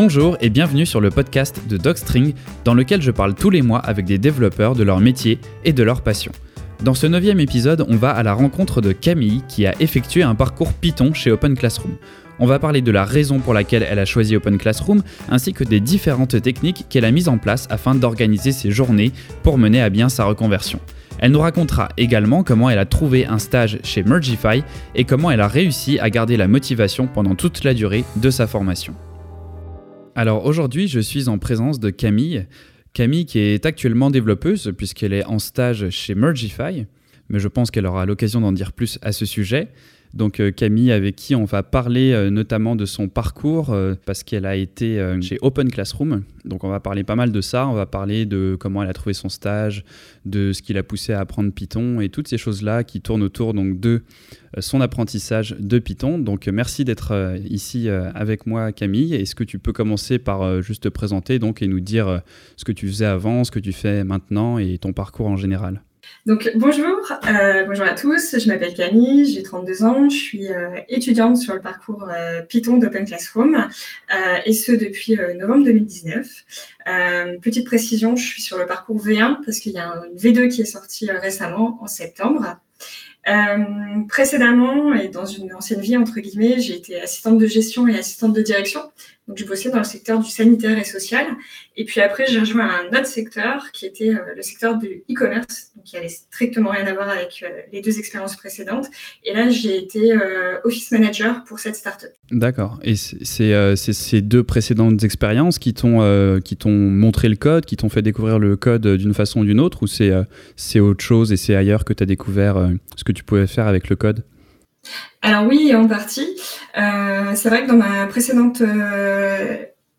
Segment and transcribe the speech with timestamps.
[0.00, 2.32] Bonjour et bienvenue sur le podcast de Dogstring
[2.64, 5.82] dans lequel je parle tous les mois avec des développeurs de leur métier et de
[5.82, 6.30] leur passion.
[6.84, 10.36] Dans ce neuvième épisode, on va à la rencontre de Camille qui a effectué un
[10.36, 11.96] parcours Python chez Open Classroom.
[12.38, 15.64] On va parler de la raison pour laquelle elle a choisi Open Classroom ainsi que
[15.64, 19.10] des différentes techniques qu'elle a mises en place afin d'organiser ses journées
[19.42, 20.78] pour mener à bien sa reconversion.
[21.18, 24.62] Elle nous racontera également comment elle a trouvé un stage chez Mergify
[24.94, 28.46] et comment elle a réussi à garder la motivation pendant toute la durée de sa
[28.46, 28.94] formation.
[30.18, 32.48] Alors aujourd'hui, je suis en présence de Camille.
[32.92, 36.86] Camille qui est actuellement développeuse puisqu'elle est en stage chez Mergify,
[37.28, 39.68] mais je pense qu'elle aura l'occasion d'en dire plus à ce sujet.
[40.14, 44.22] Donc euh, Camille avec qui on va parler euh, notamment de son parcours euh, parce
[44.22, 44.78] qu'elle a été
[45.20, 46.24] chez Open Classroom.
[46.44, 48.92] Donc on va parler pas mal de ça, on va parler de comment elle a
[48.92, 49.84] trouvé son stage,
[50.24, 53.52] de ce qui l'a poussé à apprendre Python et toutes ces choses-là qui tournent autour
[53.52, 54.02] donc de
[54.60, 56.18] son apprentissage de Python.
[56.18, 59.14] Donc merci d'être ici avec moi Camille.
[59.14, 62.22] Est-ce que tu peux commencer par juste te présenter donc et nous dire
[62.56, 65.82] ce que tu faisais avant, ce que tu fais maintenant et ton parcours en général?
[66.26, 70.78] Donc bonjour, euh, bonjour à tous, je m'appelle Camille, j'ai 32 ans, je suis euh,
[70.88, 73.66] étudiante sur le parcours euh, Python d'Open Classroom
[74.44, 76.44] et ce depuis novembre 2019.
[77.40, 80.62] petite précision, je suis sur le parcours V1 parce qu'il y a une V2 qui
[80.62, 82.60] est sortie récemment en septembre.
[84.08, 88.34] précédemment et dans une ancienne vie entre guillemets, j'ai été assistante de gestion et assistante
[88.34, 88.82] de direction.
[89.28, 91.26] Donc, je bossais dans le secteur du sanitaire et social.
[91.76, 95.72] Et puis après, j'ai rejoint un autre secteur qui était euh, le secteur du e-commerce,
[95.84, 98.86] qui avait strictement rien à voir avec euh, les deux expériences précédentes.
[99.24, 102.08] Et là, j'ai été euh, office manager pour cette startup.
[102.30, 102.80] D'accord.
[102.82, 105.98] Et c'est ces deux précédentes expériences qui t'ont
[106.44, 109.82] qui montré le code, qui t'ont fait découvrir le code d'une façon ou d'une autre,
[109.82, 110.10] ou c'est
[110.56, 113.66] c'est autre chose et c'est ailleurs que tu as découvert ce que tu pouvais faire
[113.66, 114.24] avec le code?
[115.22, 116.40] Alors oui, en partie.
[116.76, 119.56] Euh, c'est vrai que dans ma précédente euh,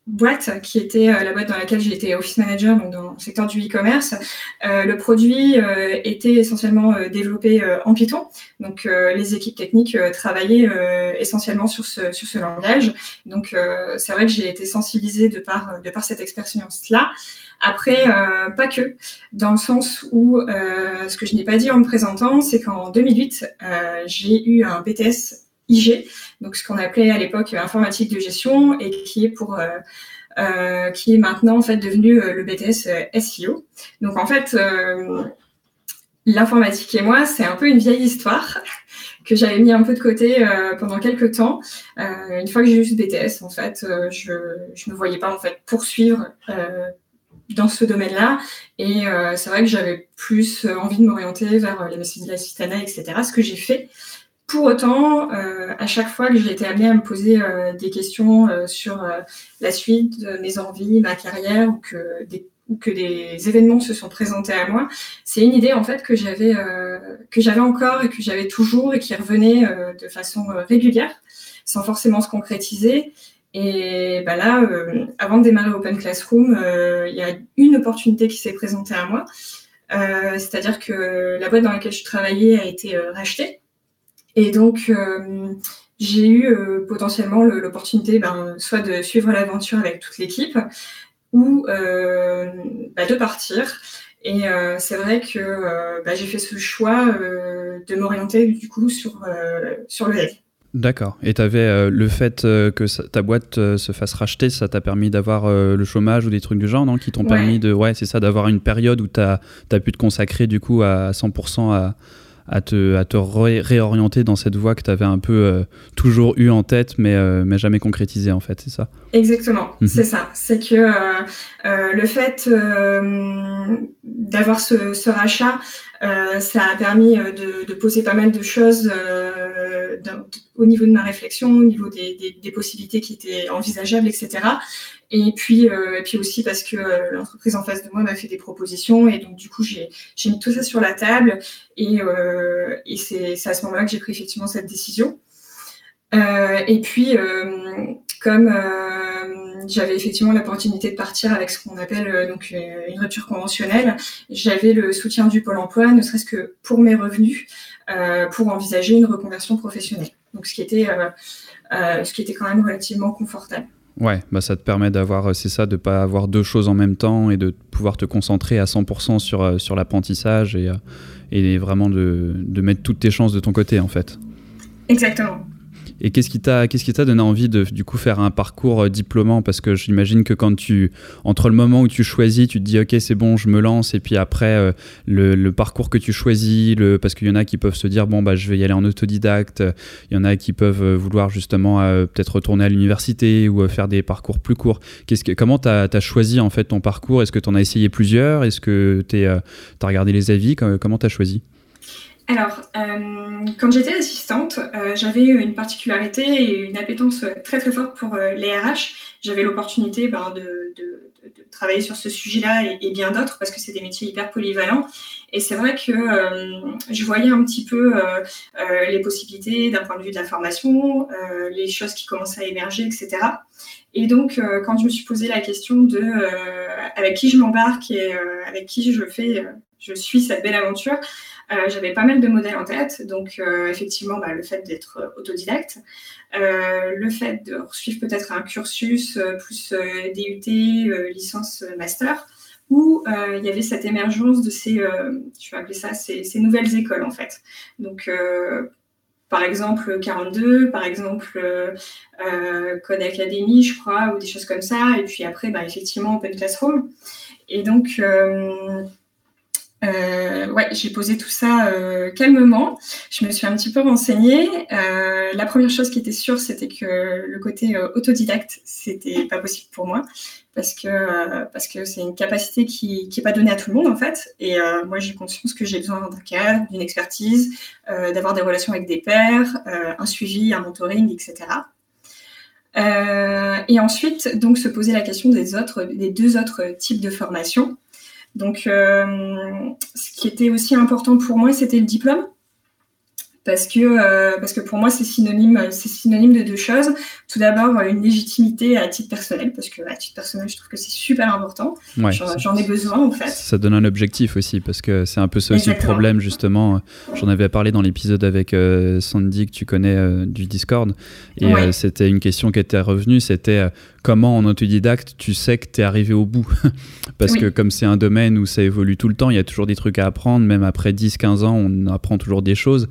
[0.09, 3.19] boîte, qui était euh, la boîte dans laquelle j'ai été office manager, donc dans le
[3.19, 4.15] secteur du e-commerce,
[4.63, 5.55] le produit
[6.03, 8.27] était essentiellement développé en Python.
[8.59, 10.69] Donc les équipes techniques travaillaient
[11.19, 12.93] essentiellement sur ce, sur ce langage.
[13.25, 13.55] Donc
[13.97, 17.11] c'est vrai que j'ai été sensibilisée de par, de par cette expérience-là.
[17.61, 18.95] Après, euh, pas que,
[19.33, 22.61] dans le sens où euh, ce que je n'ai pas dit en me présentant, c'est
[22.61, 26.05] qu'en 2008, euh, j'ai eu un BTS IG,
[26.41, 29.59] donc ce qu'on appelait à l'époque informatique de gestion et qui est pour
[30.93, 33.65] qui est maintenant en fait devenu le BTS SEO.
[33.99, 34.57] Donc en fait,
[36.25, 38.59] l'informatique et moi, c'est un peu une vieille histoire
[39.25, 40.47] que j'avais mis un peu de côté
[40.79, 41.59] pendant quelques temps.
[41.97, 45.39] une fois que j'ai eu ce BTS, en fait, je ne me voyais pas en
[45.39, 46.31] fait poursuivre
[47.49, 48.39] dans ce domaine-là.
[48.77, 52.23] Et euh, c'est vrai que j'avais plus euh, envie de m'orienter vers euh, les messages
[52.23, 53.03] de l'assistana, etc.
[53.23, 53.89] Ce que j'ai fait.
[54.49, 57.39] Pour autant, à chaque fois que j'ai été amenée à me poser
[57.79, 59.07] des questions sur
[59.61, 62.47] la suite mes envies, ma carrière, ou que des
[62.79, 64.87] que des événements se sont présentés à moi,
[65.25, 66.53] c'est une idée en fait que j'avais
[67.31, 69.67] que j'avais encore et que j'avais toujours et qui revenait
[69.99, 71.11] de façon régulière,
[71.65, 73.13] sans forcément se concrétiser.
[73.53, 78.27] Et bah là, euh, avant de démarrer Open Classroom, euh, il y a une opportunité
[78.27, 79.25] qui s'est présentée à moi.
[79.91, 83.61] Euh, c'est-à-dire que la boîte dans laquelle je travaillais a été rachetée.
[84.41, 84.89] Et donc,
[85.99, 86.55] j'ai eu
[86.87, 90.57] potentiellement l'opportunité ben, soit de suivre l'aventure avec toute l'équipe
[91.33, 93.81] ou bah, de partir.
[94.23, 94.43] Et
[94.77, 99.21] c'est vrai que bah, j'ai fait ce choix de m'orienter du coup sur,
[99.89, 100.29] sur le dev.
[100.75, 101.17] D'accord.
[101.23, 104.67] Et tu avais euh, le fait euh, que ta boîte euh, se fasse racheter, ça
[104.67, 107.73] t'a permis d'avoir le chômage ou des trucs du genre, non Qui t'ont permis de.
[107.73, 109.39] Ouais, c'est ça, d'avoir une période où tu as,
[109.79, 111.95] pu te consacrer du coup à 100% à,
[112.49, 115.65] à te, à te réorienter dans cette voie que tu avais un peu
[115.95, 117.15] toujours eu en tête, mais,
[117.45, 118.89] mais jamais concrétisée en fait, c'est ça?
[119.13, 119.87] Exactement, mhm.
[119.87, 120.29] c'est ça.
[120.33, 120.87] C'est que
[121.63, 122.49] le fait
[124.03, 125.59] d'avoir ce, ce, rachat,
[126.01, 128.91] ça a permis de, de, poser pas mal de choses
[130.55, 134.39] au niveau de ma réflexion, au niveau des, des, possibilités qui étaient envisageables, etc.
[135.11, 138.13] Et puis, euh, et puis aussi parce que euh, l'entreprise en face de moi m'a
[138.13, 139.89] fait des propositions et donc du coup j'ai
[140.25, 141.39] mis tout ça sur la table
[141.77, 145.19] et, euh, et c'est à ce moment-là que j'ai pris effectivement cette décision.
[146.13, 147.17] Euh, et puis
[148.21, 148.47] comme
[149.67, 153.95] j'avais effectivement l'opportunité de partir avec ce qu'on appelle donc une rupture conventionnelle,
[154.29, 157.47] j'avais le soutien du Pôle Emploi, ne serait-ce que pour mes revenus.
[157.89, 160.09] Euh, pour envisager une reconversion professionnelle.
[160.35, 161.09] Donc, ce qui était, euh,
[161.73, 163.65] euh, ce qui était quand même relativement confortable.
[163.99, 166.95] Ouais, bah ça te permet d'avoir, c'est ça, de pas avoir deux choses en même
[166.95, 170.71] temps et de pouvoir te concentrer à 100% sur, sur l'apprentissage et,
[171.31, 174.19] et vraiment de, de, mettre toutes tes chances de ton côté, en fait.
[174.87, 175.39] Exactement.
[176.01, 178.83] Et qu'est-ce qui t'a qu'est-ce qui t'a donné envie de du coup faire un parcours
[178.83, 179.41] euh, diplômant?
[179.41, 180.91] Parce que j'imagine que quand tu
[181.23, 183.93] entre le moment où tu choisis, tu te dis OK, c'est bon, je me lance.
[183.93, 184.71] Et puis après euh,
[185.05, 188.21] le, parcours que tu choisis, parce qu'il y en a qui peuvent se dire bon
[188.21, 189.63] bah je vais y aller en autodidacte,
[190.09, 193.87] il y en a qui peuvent euh, vouloir justement peut-être retourner à l'université ou faire
[193.87, 194.79] des parcours plus courts.
[195.37, 197.21] Comment tu as, choisi en fait ton parcours?
[197.21, 198.43] Est-ce que tu en as essayé plusieurs?
[198.43, 199.41] Est-ce que tu as
[199.81, 200.55] regardé les avis?
[200.55, 201.41] Comment tu as choisi?
[202.29, 207.97] Alors, euh, quand j'étais assistante, euh, j'avais une particularité et une appétence très très forte
[207.97, 208.93] pour euh, les RH.
[209.21, 210.75] J'avais l'opportunité ben, de,
[211.49, 214.85] travailler sur ce sujet-là et, bien d'autres parce que c'est des métiers hyper polyvalents.
[215.33, 215.91] Et c'est vrai que
[216.89, 217.93] je voyais un petit peu
[218.87, 221.07] les possibilités d'un point de vue de la formation,
[221.51, 223.09] les choses qui commençaient à émerger, etc.
[223.93, 226.01] Et donc, quand je me suis posé la question de
[226.95, 228.13] avec qui je m'embarque et
[228.47, 229.43] avec qui je fais,
[229.79, 230.97] je suis cette belle aventure, euh,
[231.67, 235.19] j'avais pas mal de modèles en tête, donc euh, effectivement bah, le fait d'être euh,
[235.19, 235.79] autodidacte,
[236.33, 239.73] le fait de suivre peut-être un cursus plus
[240.15, 242.27] DUT, licence master,
[242.69, 247.03] où il y avait cette émergence de ces, je vais appeler ça, ces, nouvelles écoles
[247.03, 247.41] en fait.
[247.79, 248.11] Donc
[249.27, 251.41] par exemple 42, par exemple
[252.83, 254.97] Code Academy, je crois, ou des choses comme ça.
[254.99, 256.91] Et puis après, bah, effectivement, Open Classroom.
[257.47, 257.99] Et donc,
[259.83, 262.79] euh, ouais, j'ai posé tout ça euh, calmement.
[263.09, 264.49] Je me suis un petit peu renseignée.
[264.73, 269.39] Euh, la première chose qui était sûre, c'était que le côté euh, autodidacte, c'était pas
[269.39, 270.03] possible pour moi
[270.55, 273.69] parce que euh, parce que c'est une capacité qui qui est pas donnée à tout
[273.69, 274.35] le monde en fait.
[274.39, 278.87] Et moi, j'ai conscience que j'ai besoin d'un cadre, d'une expertise, d'avoir des relations avec
[278.87, 281.35] des pairs, un suivi, un mentoring, etc.
[282.75, 287.77] et ensuite, donc, se poser la question des autres, des deux autres types de formation.
[288.35, 292.27] Donc, euh, ce qui était aussi important pour moi, c'était le diplôme
[293.49, 296.89] parce que, euh, parce que pour moi, c'est synonyme, c'est synonyme de deux choses.
[297.27, 300.77] Tout d'abord, une légitimité à titre personnel, parce que à titre personnel, je trouve que
[300.77, 301.73] c'est super important.
[302.37, 303.29] J'en ai besoin, en fait.
[303.29, 306.79] Ça donne un objectif aussi, parce que c'est un peu ça aussi le problème, justement.
[307.15, 310.93] J'en avais parlé dans l'épisode avec euh, Sandy, que tu connais euh, du Discord,
[311.37, 313.69] et c'était une question qui était revenue, c'était
[314.03, 316.47] comment en autodidacte tu sais que tu es arrivé au bout?
[317.17, 319.43] Parce que comme c'est un domaine où ça évolue tout le temps, il y a
[319.43, 322.87] toujours des trucs à apprendre, même après 10-15 ans, on apprend toujours des choses.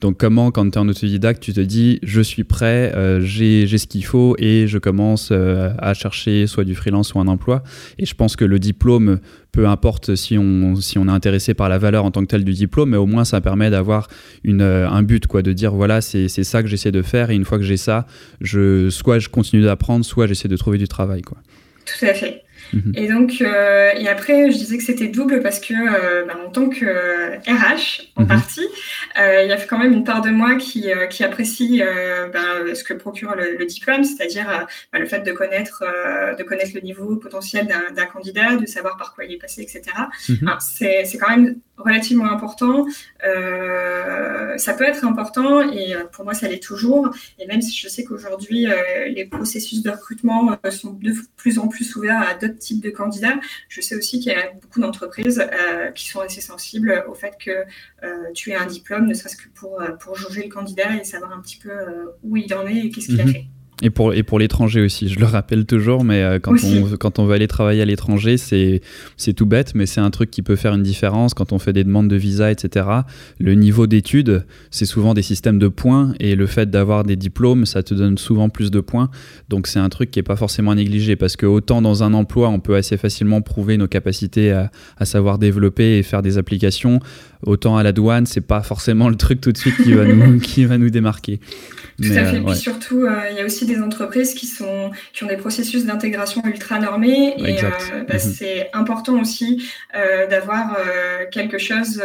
[0.00, 3.66] Donc comment, quand tu es en autodidacte, tu te dis, je suis prêt, euh, j'ai
[3.66, 7.62] ce qu'il faut et je commence euh, à chercher soit du freelance ou un emploi.
[7.98, 9.20] Et je pense que le diplôme,
[9.52, 12.44] peu importe si on, si on est intéressé par la valeur en tant que telle
[12.44, 14.08] du diplôme, mais au moins ça permet d'avoir
[14.46, 17.44] euh, un but, quoi, de dire, voilà, c'est ça que j'essaie de faire et une
[17.44, 18.06] fois que j'ai ça,
[18.40, 21.20] je, soit je continue d'apprendre, soit j'essaie de trouver du travail.
[21.20, 21.36] Quoi.
[21.84, 22.42] Tout à fait.
[22.72, 22.92] Mhm.
[22.94, 26.50] Et donc, euh, et après, je disais que c'était double parce que, euh, ben, en
[26.50, 26.86] tant que
[27.48, 28.28] RH, en mhm.
[28.28, 28.66] partie,
[29.16, 31.82] il y a quand même une part de moi qui, qui apprécie
[32.32, 35.84] ben, ce que procure le, diplôme, c'est-à-dire ben, le fait de connaître,
[36.38, 39.82] de connaître le niveau potentiel d'un candidat, de savoir par quoi il est passé, etc.
[40.28, 40.56] Mhm.
[40.60, 42.86] c'est quand même relativement important.
[43.26, 47.10] Euh, ça peut être important et euh, pour moi ça l'est toujours.
[47.38, 51.68] Et même si je sais qu'aujourd'hui euh, les processus de recrutement sont de plus en
[51.68, 55.44] plus ouverts à d'autres types de candidats, je sais aussi qu'il y a beaucoup d'entreprises
[55.94, 57.64] qui sont assez sensibles au fait que
[58.32, 61.40] tu aies un diplôme, ne serait-ce que pour, pour jauger le candidat et savoir un
[61.40, 61.70] petit peu
[62.22, 63.32] où il en est et qu'est-ce qu'il a mhm.
[63.32, 63.46] fait.
[63.82, 67.18] Et pour, et pour l'étranger aussi, je le rappelle toujours, mais euh, quand, on, quand
[67.18, 68.82] on veut aller travailler à l'étranger, c'est,
[69.16, 71.72] c'est tout bête, mais c'est un truc qui peut faire une différence quand on fait
[71.72, 72.86] des demandes de visa, etc.
[73.38, 77.64] Le niveau d'études, c'est souvent des systèmes de points, et le fait d'avoir des diplômes,
[77.64, 79.10] ça te donne souvent plus de points.
[79.48, 82.50] Donc c'est un truc qui n'est pas forcément négligé, parce que autant dans un emploi,
[82.50, 87.00] on peut assez facilement prouver nos capacités à, à savoir développer et faire des applications,
[87.44, 90.38] autant à la douane, c'est pas forcément le truc tout de suite qui va nous,
[90.40, 91.40] qui va nous démarquer.
[92.00, 92.36] Tout à fait.
[92.38, 95.36] Euh, Puis surtout, euh, il y a aussi des entreprises qui, sont, qui ont des
[95.36, 97.34] processus d'intégration ultra normés.
[97.38, 97.70] Et euh,
[98.08, 98.20] bah, mhm.
[98.20, 99.62] c'est important aussi
[100.30, 100.76] d'avoir
[101.30, 102.02] quelque chose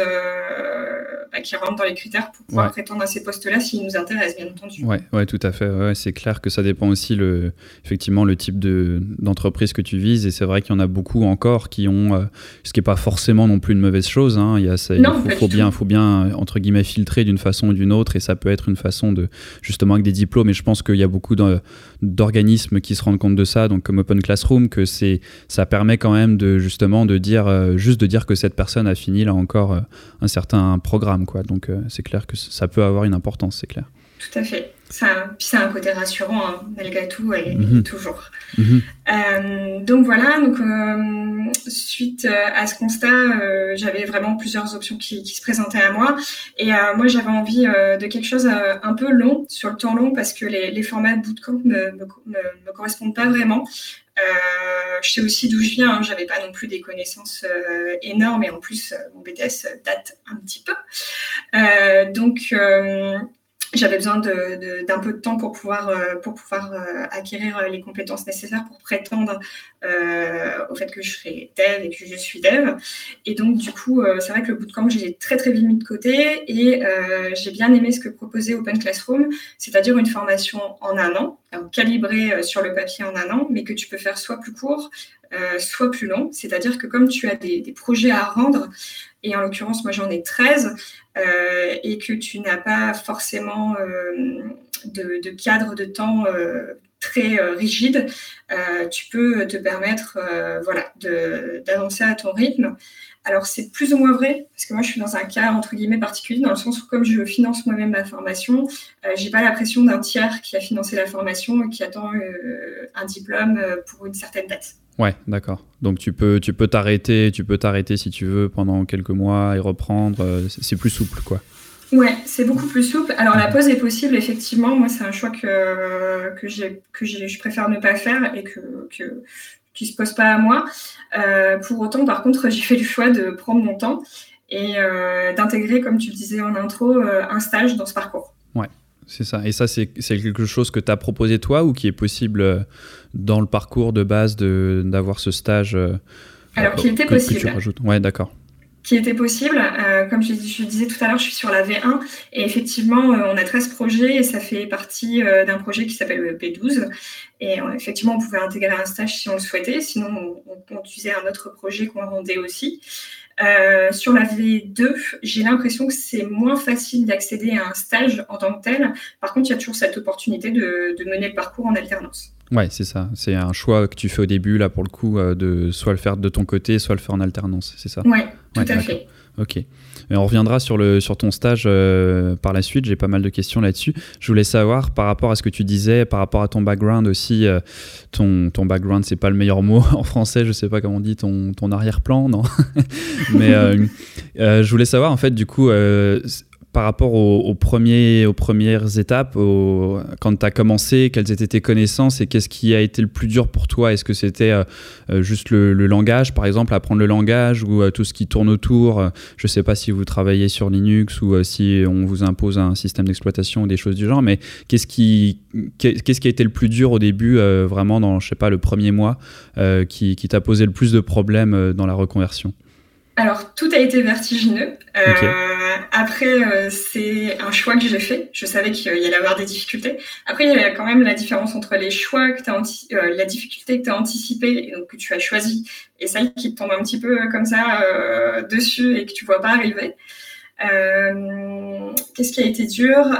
[1.32, 4.36] bah, qui rentre dans les critères pour pouvoir prétendre à ces postes-là s'ils nous intéressent,
[4.36, 4.82] bien entendu.
[4.84, 5.68] Oui, ouais, tout à fait.
[5.68, 7.52] Ouais, c'est clair que ça dépend aussi, le,
[7.84, 10.26] effectivement, le type d'entreprise que tu vises.
[10.26, 12.28] Et c'est vrai qu'il y en a beaucoup encore qui ont,
[12.64, 14.38] ce qui n'est pas forcément non plus une mauvaise chose.
[14.38, 14.56] Hein.
[14.58, 17.68] Il, y a, ça, il faut, faut bien, faut bien, entre guillemets, filtrer d'une façon
[17.68, 18.16] ou d'une autre.
[18.16, 19.28] Et ça peut être une façon de,
[19.62, 20.48] justement, avec des diplômes.
[20.50, 21.36] Et je pense qu'il y a beaucoup
[22.02, 25.98] d'organismes qui se rendent compte de ça, donc comme Open Classroom, que c'est, ça permet
[25.98, 29.24] quand même de justement de dire, euh, juste de dire que cette personne a fini
[29.24, 29.80] là encore euh,
[30.20, 31.42] un certain programme, quoi.
[31.42, 33.90] Donc euh, c'est clair que ça peut avoir une importance, c'est clair.
[34.18, 34.75] Tout à fait.
[34.88, 37.82] Ça, puis c'est un côté rassurant, hein, malgré tout, et, mhm.
[37.82, 38.30] toujours.
[38.56, 38.82] Mhm.
[39.08, 44.96] Euh, donc voilà, donc euh, suite euh, à ce constat, euh, j'avais vraiment plusieurs options
[44.96, 46.16] qui, qui, se présentaient à moi,
[46.56, 50.32] et moi j'avais envie de quelque chose un peu long, sur le temps long, parce
[50.32, 53.66] que les, les formats bootcamp me, me, me, correspondent pas vraiment.
[55.02, 57.44] je sais aussi d'où je viens, hein, j'avais pas non plus des connaissances
[58.02, 60.74] énormes, et en plus mon BTS date un petit peu.
[62.12, 62.54] donc
[63.76, 67.80] j'avais besoin d'un peu de temps pour pouvoir, euh, pour pouvoir euh, acquérir euh, les
[67.80, 69.38] compétences nécessaires pour prétendre
[70.68, 72.74] au fait que je serais dev et que je suis dev.
[73.24, 75.84] Et donc, du coup, c'est vrai que le bootcamp, j'ai très, très vite mis de
[75.84, 76.82] côté et
[77.34, 79.28] j'ai bien aimé ce que proposait Open Classroom,
[79.58, 81.38] c'est-à-dire une formation en un an,
[81.70, 84.90] calibrée sur le papier en un an, mais que tu peux faire soit plus court,
[85.60, 86.30] soit plus long.
[86.32, 88.68] C'est-à-dire que comme tu as des, des projets à rendre,
[89.26, 90.76] et en l'occurrence, moi j'en ai 13,
[91.16, 94.42] euh, et que tu n'as pas forcément euh,
[94.84, 98.06] de, cadre de temps euh, très rigide,
[98.90, 100.18] tu peux te permettre
[100.64, 100.92] voilà,
[101.66, 102.76] d'avancer à ton rythme.
[103.24, 105.74] Alors c'est plus ou moins vrai, parce que moi je suis dans un cas entre
[105.74, 108.68] guillemets particulier, dans le sens où comme je finance moi-même ma formation,
[109.16, 112.12] j'ai pas la pression d'un tiers qui a financé la formation et qui attend
[112.94, 114.76] un diplôme pour une certaine date.
[114.98, 115.64] Ouais, d'accord.
[115.82, 119.56] Donc tu peux tu peux t'arrêter, tu peux t'arrêter si tu veux pendant quelques mois
[119.56, 120.22] et reprendre.
[120.22, 121.40] Euh, c'est plus souple, quoi.
[121.92, 123.14] Ouais, c'est beaucoup plus souple.
[123.18, 124.74] Alors la pause est possible, effectivement.
[124.74, 128.88] Moi, c'est un choix que que j'ai que je préfère ne pas faire et que,
[128.96, 129.22] que
[129.74, 130.64] qui se pose pas à moi.
[131.18, 134.02] Euh, pour autant, par contre, j'ai fait le choix de prendre mon temps
[134.48, 138.32] et euh, d'intégrer, comme tu le disais en intro, un stage dans ce parcours.
[139.06, 139.42] C'est ça.
[139.44, 142.58] Et ça, c'est quelque chose que tu as proposé toi ou qui est possible euh,
[143.14, 145.96] dans le parcours de base d'avoir ce stage euh,
[146.56, 147.40] Alors, qui était possible.
[147.40, 147.80] tu rajoutes.
[147.80, 148.32] Ouais, d'accord.
[148.82, 149.58] Qui était possible.
[149.58, 152.00] Euh, comme je, je, disais tout à l'heure, je suis sur la V1
[152.32, 156.88] et effectivement, on a 13 projets et ça fait partie d'un projet qui s'appelle P12.
[157.40, 159.80] Et effectivement, on pouvait intégrer un stage si on le souhaitait.
[159.80, 162.80] Sinon, on, on utilisait un autre projet qu'on rendait aussi.
[163.44, 168.38] Euh, sur la V2, j'ai l'impression que c'est moins facile d'accéder à un stage en
[168.38, 168.94] tant que tel.
[169.20, 172.32] Par contre, il y a toujours cette opportunité de, mener le parcours en alternance.
[172.50, 173.10] Ouais, c'est ça.
[173.14, 175.92] C'est un choix que tu fais au début, là, pour le coup, euh, de soit
[175.92, 177.74] le faire de ton côté, soit le faire en alternance.
[177.76, 178.02] C'est ça?
[178.06, 179.06] Ouais, tout à fait.
[179.38, 179.56] Ok.
[179.56, 179.66] Et
[180.16, 182.84] on reviendra sur, le, sur ton stage euh, par la suite.
[182.84, 183.92] J'ai pas mal de questions là-dessus.
[184.20, 187.06] Je voulais savoir par rapport à ce que tu disais, par rapport à ton background
[187.06, 187.46] aussi.
[187.46, 187.60] Euh,
[188.12, 190.44] ton, ton background, c'est pas le meilleur mot en français.
[190.44, 192.42] Je sais pas comment on dit ton, ton arrière-plan, non?
[193.34, 195.70] Mais euh, je voulais savoir en fait, du coup,
[196.76, 199.32] par rapport aux, premières étapes,
[200.20, 203.28] quand tu as commencé, quelles étaient tes connaissances et qu'est-ce qui a été le plus
[203.28, 203.94] dur pour toi?
[203.94, 204.62] Est-ce que c'était euh,
[205.08, 208.50] euh, juste le, langage, par exemple, apprendre le langage ou euh, tout ce qui tourne
[208.50, 212.58] autour Je ne sais pas si vous travaillez sur Linux ou si on vous impose
[212.58, 215.40] un système d'exploitation ou des choses du genre, mais qu'est-ce qui,
[215.82, 219.16] a été le plus dur au début, vraiment dans, je pas, le premier mois,
[219.88, 222.52] qui, qui t'a posé le plus de problèmes dans la reconversion?
[223.18, 224.76] Alors, tout a été vertigineux.
[224.94, 228.28] Euh, après, euh, c'est un choix que j'ai fait.
[228.32, 229.96] Je savais qu'il y allait avoir des difficultés.
[230.26, 232.56] Après, il y a quand même la différence entre les choix que tu as
[232.92, 235.66] euh, la difficulté que tu as anticipée et donc que tu as choisi,
[235.98, 239.24] et celle qui te tombe un petit peu comme ça euh, dessus et que tu
[239.24, 239.94] vois pas arriver.
[240.58, 243.18] Qu'est-ce qui a été dur?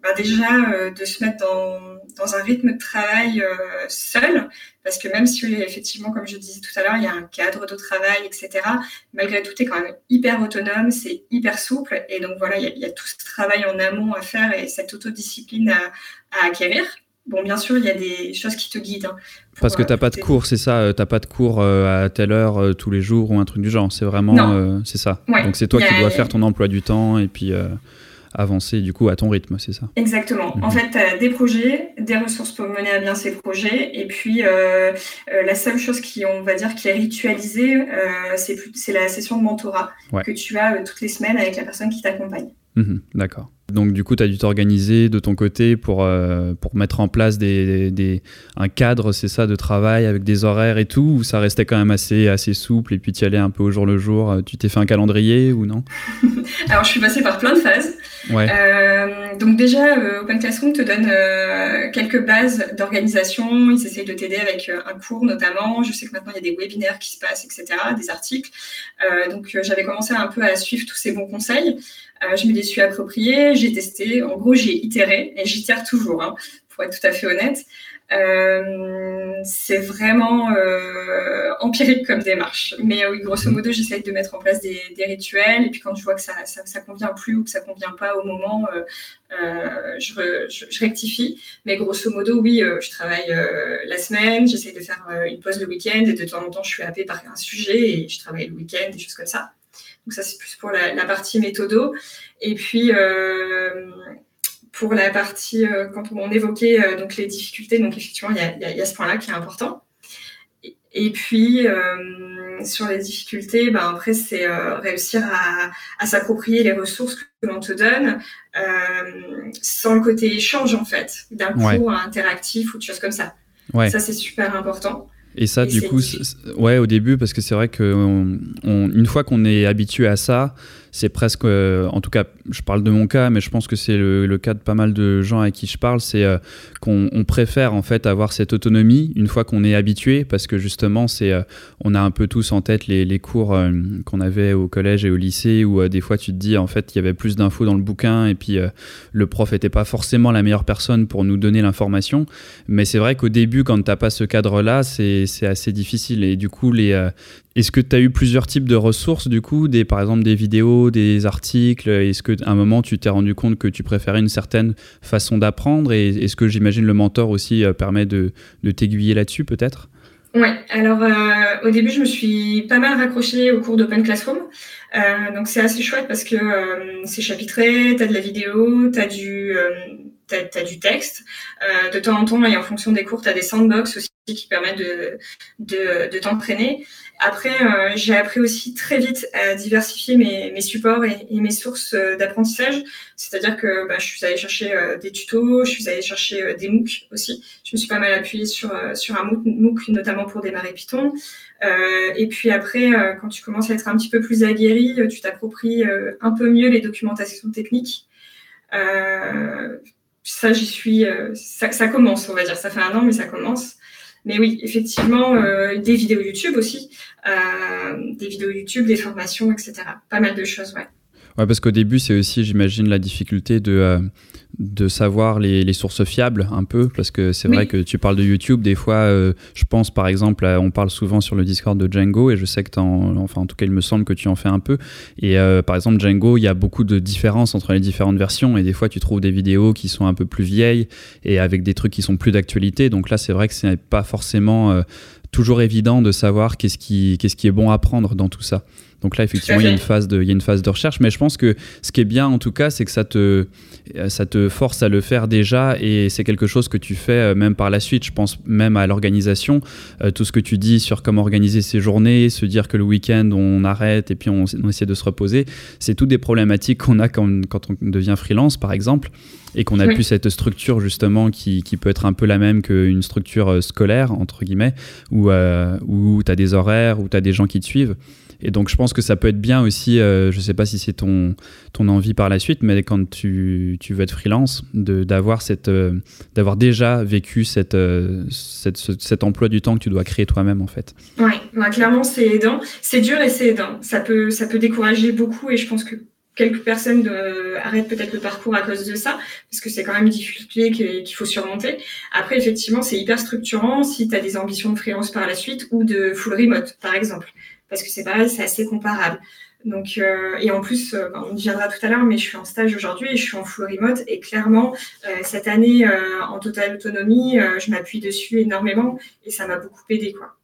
[0.00, 4.48] Bah Déjà, de se mettre dans dans un rythme de travail euh, seul,
[4.82, 7.22] parce que même si effectivement, comme je disais tout à l'heure, il y a un
[7.22, 8.50] cadre de travail, etc.,
[9.12, 12.84] malgré tout, est quand même hyper autonome, c'est hyper souple, et donc voilà, il y,
[12.84, 16.84] a, tout ce travail en amont à faire et cette autodiscipline à, acquérir.
[17.26, 19.06] Bon, bien sûr, il y a des choses qui te guident.
[19.06, 19.16] Hein,
[19.58, 22.04] Parce que tu n'as pas de cours, c'est ça Tu n'as pas de cours euh,
[22.04, 23.90] à telle heure euh, tous les jours ou un truc du genre.
[23.90, 24.82] C'est vraiment.
[24.84, 25.22] c'est ça.
[25.28, 27.52] Donc c'est toi qui dois faire ton emploi du temps et puis
[28.34, 29.88] avancer du coup à ton rythme, c'est ça?
[29.96, 30.56] Exactement.
[30.62, 30.70] En mhm.
[30.70, 34.42] fait, tu as des projets, des ressources pour mener à bien ces projets, et puis
[34.42, 34.92] euh,
[35.32, 39.38] euh, la seule chose qui, on va dire, qui est ritualisée, euh, c'est la session
[39.38, 39.92] de mentorat
[40.24, 42.48] que tu as toutes les semaines avec la personne qui t'accompagne.
[42.76, 43.50] Mhm, d'accord.
[43.72, 46.06] Donc du coup, tu as dû t'organiser de ton côté pour,
[46.60, 48.22] pour mettre en place des, des,
[48.56, 51.78] un cadre, c'est ça, de travail avec des horaires et tout, ou ça restait quand
[51.78, 54.36] même assez, assez souple et puis tu y allais un peu au jour le jour
[54.44, 55.82] Tu t'es fait un calendrier ou non?
[56.68, 57.93] Alors je suis passée par plein de phases.
[58.30, 63.70] Euh, donc déjà, euh, Open Classroom te donne euh, quelques bases d'organisation.
[63.70, 65.82] Ils essayent de t'aider avec un cours notamment.
[65.82, 67.66] Je sais que maintenant, il y a des webinaires qui se passent, etc.,
[67.98, 68.50] des articles.
[69.30, 71.78] donc j'avais commencé un peu à suivre tous ces bons conseils.
[72.36, 74.22] je me les suis appropriés, j'ai testé.
[74.22, 76.34] En gros, j'ai itéré et j'itère toujours, hein,
[76.74, 77.64] pour être tout à fait honnête.
[79.44, 82.74] c'est vraiment euh, empirique comme démarche.
[82.82, 85.66] Mais oui, grosso modo, j'essaye de mettre en place des, des, rituels.
[85.66, 87.92] Et puis quand je vois que ça, ça, ça, convient plus ou que ça convient
[87.92, 88.82] pas au moment, euh,
[89.32, 91.40] euh je, je, je, rectifie.
[91.64, 95.60] Mais grosso modo, oui, euh, je travaille euh, la semaine, j'essaye de faire une pause
[95.60, 96.04] le week-end.
[96.06, 98.54] Et de temps en temps, je suis happée par un sujet et je travaille le
[98.54, 99.52] week-end, des choses comme ça.
[100.06, 101.94] Donc ça, c'est plus pour la, la, partie méthodo.
[102.42, 102.92] Et puis
[104.74, 108.80] pour la partie, euh, quand on évoquait euh, donc les difficultés, donc effectivement, il y
[108.80, 109.84] a, ce point-là qui est important.
[110.92, 114.46] Et puis, euh, sur les difficultés, ben après, c'est
[114.80, 115.22] réussir
[115.98, 118.20] à, s'approprier les ressources que l'on te donne
[119.60, 123.34] sans le côté échange, en fait, d'un cours interactif ou de choses comme ça.
[123.72, 125.08] Ça, c'est super important.
[125.36, 126.00] Et ça, du coup,
[126.56, 127.82] ouais, au début, parce que c'est vrai que
[128.62, 130.54] une fois qu'on est habitué à ça,
[130.94, 133.74] c'est presque, euh, en tout cas, je parle de mon cas, mais je pense que
[133.74, 136.38] c'est le, cas de pas mal de gens à qui je parle, c'est euh,
[136.80, 141.08] qu'on préfère en fait avoir cette autonomie une fois qu'on est habitué, parce que justement,
[141.08, 141.42] c'est, euh,
[141.82, 143.58] on a un peu tous en tête les, cours
[144.04, 146.94] qu'on avait au collège et au lycée, où des fois tu te dis en fait
[146.94, 148.58] il y avait plus d'infos dans le bouquin et puis
[149.12, 152.26] le prof était pas forcément la meilleure personne pour nous donner l'information,
[152.68, 156.22] mais c'est vrai qu'au début, quand t'as pas ce cadre-là, c'est assez difficile.
[156.24, 156.92] Et du coup les
[157.56, 160.90] est-ce que tu as eu plusieurs types de ressources, du coup, par exemple des vidéos,
[160.90, 161.88] des articles?
[161.88, 165.92] Est-ce qu'à un moment, tu t'es rendu compte que tu préférais une certaine façon d'apprendre?
[165.92, 168.32] Et est-ce que j'imagine le mentor aussi euh, permet de,
[168.76, 169.88] t'aiguiller là-dessus, peut-être?
[170.34, 171.12] Oui, alors euh,
[171.62, 174.38] au début, je me suis pas mal raccrochée au cours d'Open Classroom.
[174.96, 176.36] Euh, donc c'est assez chouette parce que
[177.04, 179.54] c'est chapitré, tu de la vidéo, tu du
[180.66, 181.22] du texte.
[181.92, 184.78] De temps en temps, et en fonction des cours, tu des sandbox aussi qui permettent
[184.78, 185.18] de,
[185.58, 186.86] de, t'entraîner.
[187.18, 192.16] Après, euh, j'ai appris aussi très vite à diversifier mes, supports et, mes sources euh,
[192.16, 192.82] d'apprentissage.
[193.16, 196.68] C'est-à-dire que bah, je suis allée chercher euh, des tutos, je suis allée chercher des
[196.68, 197.44] MOOC aussi.
[197.64, 201.12] Je me suis pas mal appuyée sur, sur un MOOC, notamment pour démarrer Python.
[202.16, 202.90] et puis après,
[203.20, 205.84] quand tu commences à être un petit peu plus aguerri, tu t'appropries
[206.20, 208.06] un peu mieux les documentations techniques.
[210.22, 211.04] ça, j'y suis.
[211.34, 212.56] Ça commence, on va dire.
[212.56, 213.76] Ça fait un an, mais ça commence.
[214.24, 216.90] Mais oui, effectivement, euh, des vidéos YouTube aussi,
[217.26, 219.74] euh, des vidéos YouTube, des formations, etc.
[220.08, 220.86] Pas mal de choses, ouais.
[221.36, 223.98] Ouais, parce qu'au début, c'est aussi, j'imagine, la difficulté de, euh,
[224.58, 228.16] de savoir les, les, sources fiables un peu, parce que c'est vrai que tu parles
[228.16, 231.76] de YouTube, des fois, euh, je pense par exemple, on parle souvent sur le Discord
[231.76, 234.12] de Django, et je sais que en, enfin en tout cas, il me semble que
[234.12, 234.78] tu en fais un peu.
[235.18, 238.56] Et euh, par exemple, Django, il y a beaucoup de différences entre les différentes versions,
[238.56, 240.88] et des fois, tu trouves des vidéos qui sont un peu plus vieilles
[241.24, 242.90] et avec des trucs qui sont plus d'actualité.
[242.90, 244.82] Donc là, c'est vrai que c'est pas forcément
[245.34, 248.64] toujours évident de savoir qu'est-ce qui, qu'est-ce qui est bon à prendre dans tout ça.
[249.04, 250.70] Donc là, effectivement, il y, a une phase de, il y a une phase de
[250.70, 253.04] recherche, mais je pense que ce qui est bien en tout cas, c'est que ça
[253.04, 253.46] te,
[254.08, 257.34] ça te force à le faire déjà et c'est quelque chose que tu fais euh,
[257.34, 258.02] même par la suite.
[258.02, 259.60] Je pense même à l'organisation,
[260.02, 262.84] euh, tout ce que tu dis sur comment organiser ses journées, se dire que le
[262.84, 265.44] week-end on arrête et puis on, essaie de se reposer,
[265.80, 269.10] c'est toutes des problématiques qu'on a quand, quand, on devient freelance par exemple
[269.54, 272.62] et qu'on a plus cette structure justement qui, qui, peut être un peu la même
[272.62, 274.74] qu'une structure euh, scolaire entre guillemets
[275.10, 277.96] où, où tu as des horaires, où tu as des gens qui te suivent.
[278.44, 280.66] Et donc, je pense que ça peut être bien aussi, euh, je ne sais pas
[280.66, 281.34] si c'est ton,
[281.72, 287.02] ton envie par la suite, mais quand tu, tu veux être freelance, d'avoir euh, déjà
[287.02, 290.94] vécu cette, euh, cette, cet emploi du temps que tu dois créer toi-même, en fait.
[291.18, 292.60] Oui, bah, clairement, c'est aidant.
[292.82, 293.78] C'est dur et c'est aidant.
[293.80, 295.96] Ça peut, ça peut décourager beaucoup et je pense que
[296.36, 297.08] quelques personnes
[297.62, 299.18] arrêtent peut-être le parcours à cause de ça,
[299.50, 301.78] parce que c'est quand même une difficulté qu'il faut surmonter.
[302.12, 305.68] Après, effectivement, c'est hyper structurant si tu as des ambitions de freelance par la suite
[305.70, 307.32] ou de full remote, par exemple
[307.68, 309.20] parce que c'est pareil, c'est assez comparable.
[309.64, 312.36] Donc, euh, et en plus, euh, on y viendra tout à l'heure, mais je suis
[312.36, 314.02] en stage aujourd'hui et je suis en full remote.
[314.06, 314.74] Et clairement,
[315.06, 315.86] euh, cette année,
[316.28, 320.12] en totale autonomie, je m'appuie dessus énormément et ça m'a beaucoup aidé.
[320.12, 320.36] Quoi.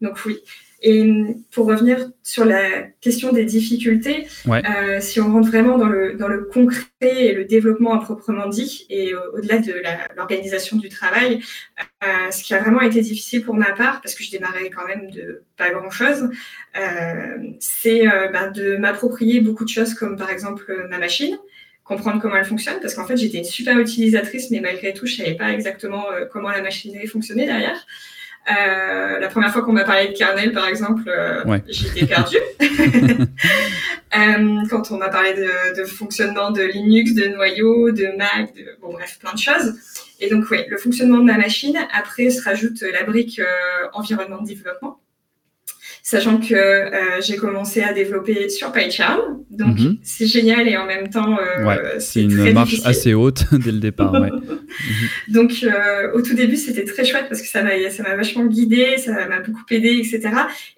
[0.00, 0.40] Donc oui,
[0.82, 1.10] et
[1.50, 6.28] pour revenir sur la question des difficultés, euh, si on rentre vraiment dans le, dans
[6.28, 9.74] le concret et le développement à proprement dit, et au-delà de
[10.16, 11.40] l'organisation du travail,
[12.02, 14.86] euh, ce qui a vraiment été difficile pour ma part, parce que je démarrais quand
[14.86, 16.30] même de pas grand-chose,
[16.78, 21.36] euh, c'est euh, ben, de m'approprier beaucoup de choses comme par exemple ma machine,
[21.84, 25.16] comprendre comment elle fonctionne, parce qu'en fait j'étais une super utilisatrice, mais malgré tout je
[25.16, 27.84] savais pas exactement euh, comment la machinerie fonctionnait derrière.
[28.48, 32.38] Euh, la première fois qu'on m'a parlé de kernel, par exemple, euh, j'étais perdue.
[32.60, 33.26] euh,
[34.70, 38.92] quand on m'a parlé de, de, fonctionnement de Linux, de noyau, de Mac, de, bon
[38.92, 39.74] bref, plein de choses.
[40.20, 41.78] Et donc, oui, le fonctionnement de ma machine.
[41.92, 45.00] Après, se rajoute la brique euh, environnement de développement.
[46.02, 49.20] Sachant que euh, j'ai commencé à développer sur PyCharm.
[49.50, 49.98] Donc, mhm.
[50.02, 54.12] c'est génial et en même temps, euh, c'est une marche assez haute dès le départ.
[54.12, 54.30] Ouais.
[54.70, 55.34] Mhm.
[55.34, 58.46] Donc, euh, au tout début, c'était très chouette parce que ça m'a, ça m'a vachement
[58.46, 60.30] guidé, ça m'a beaucoup aidé, etc.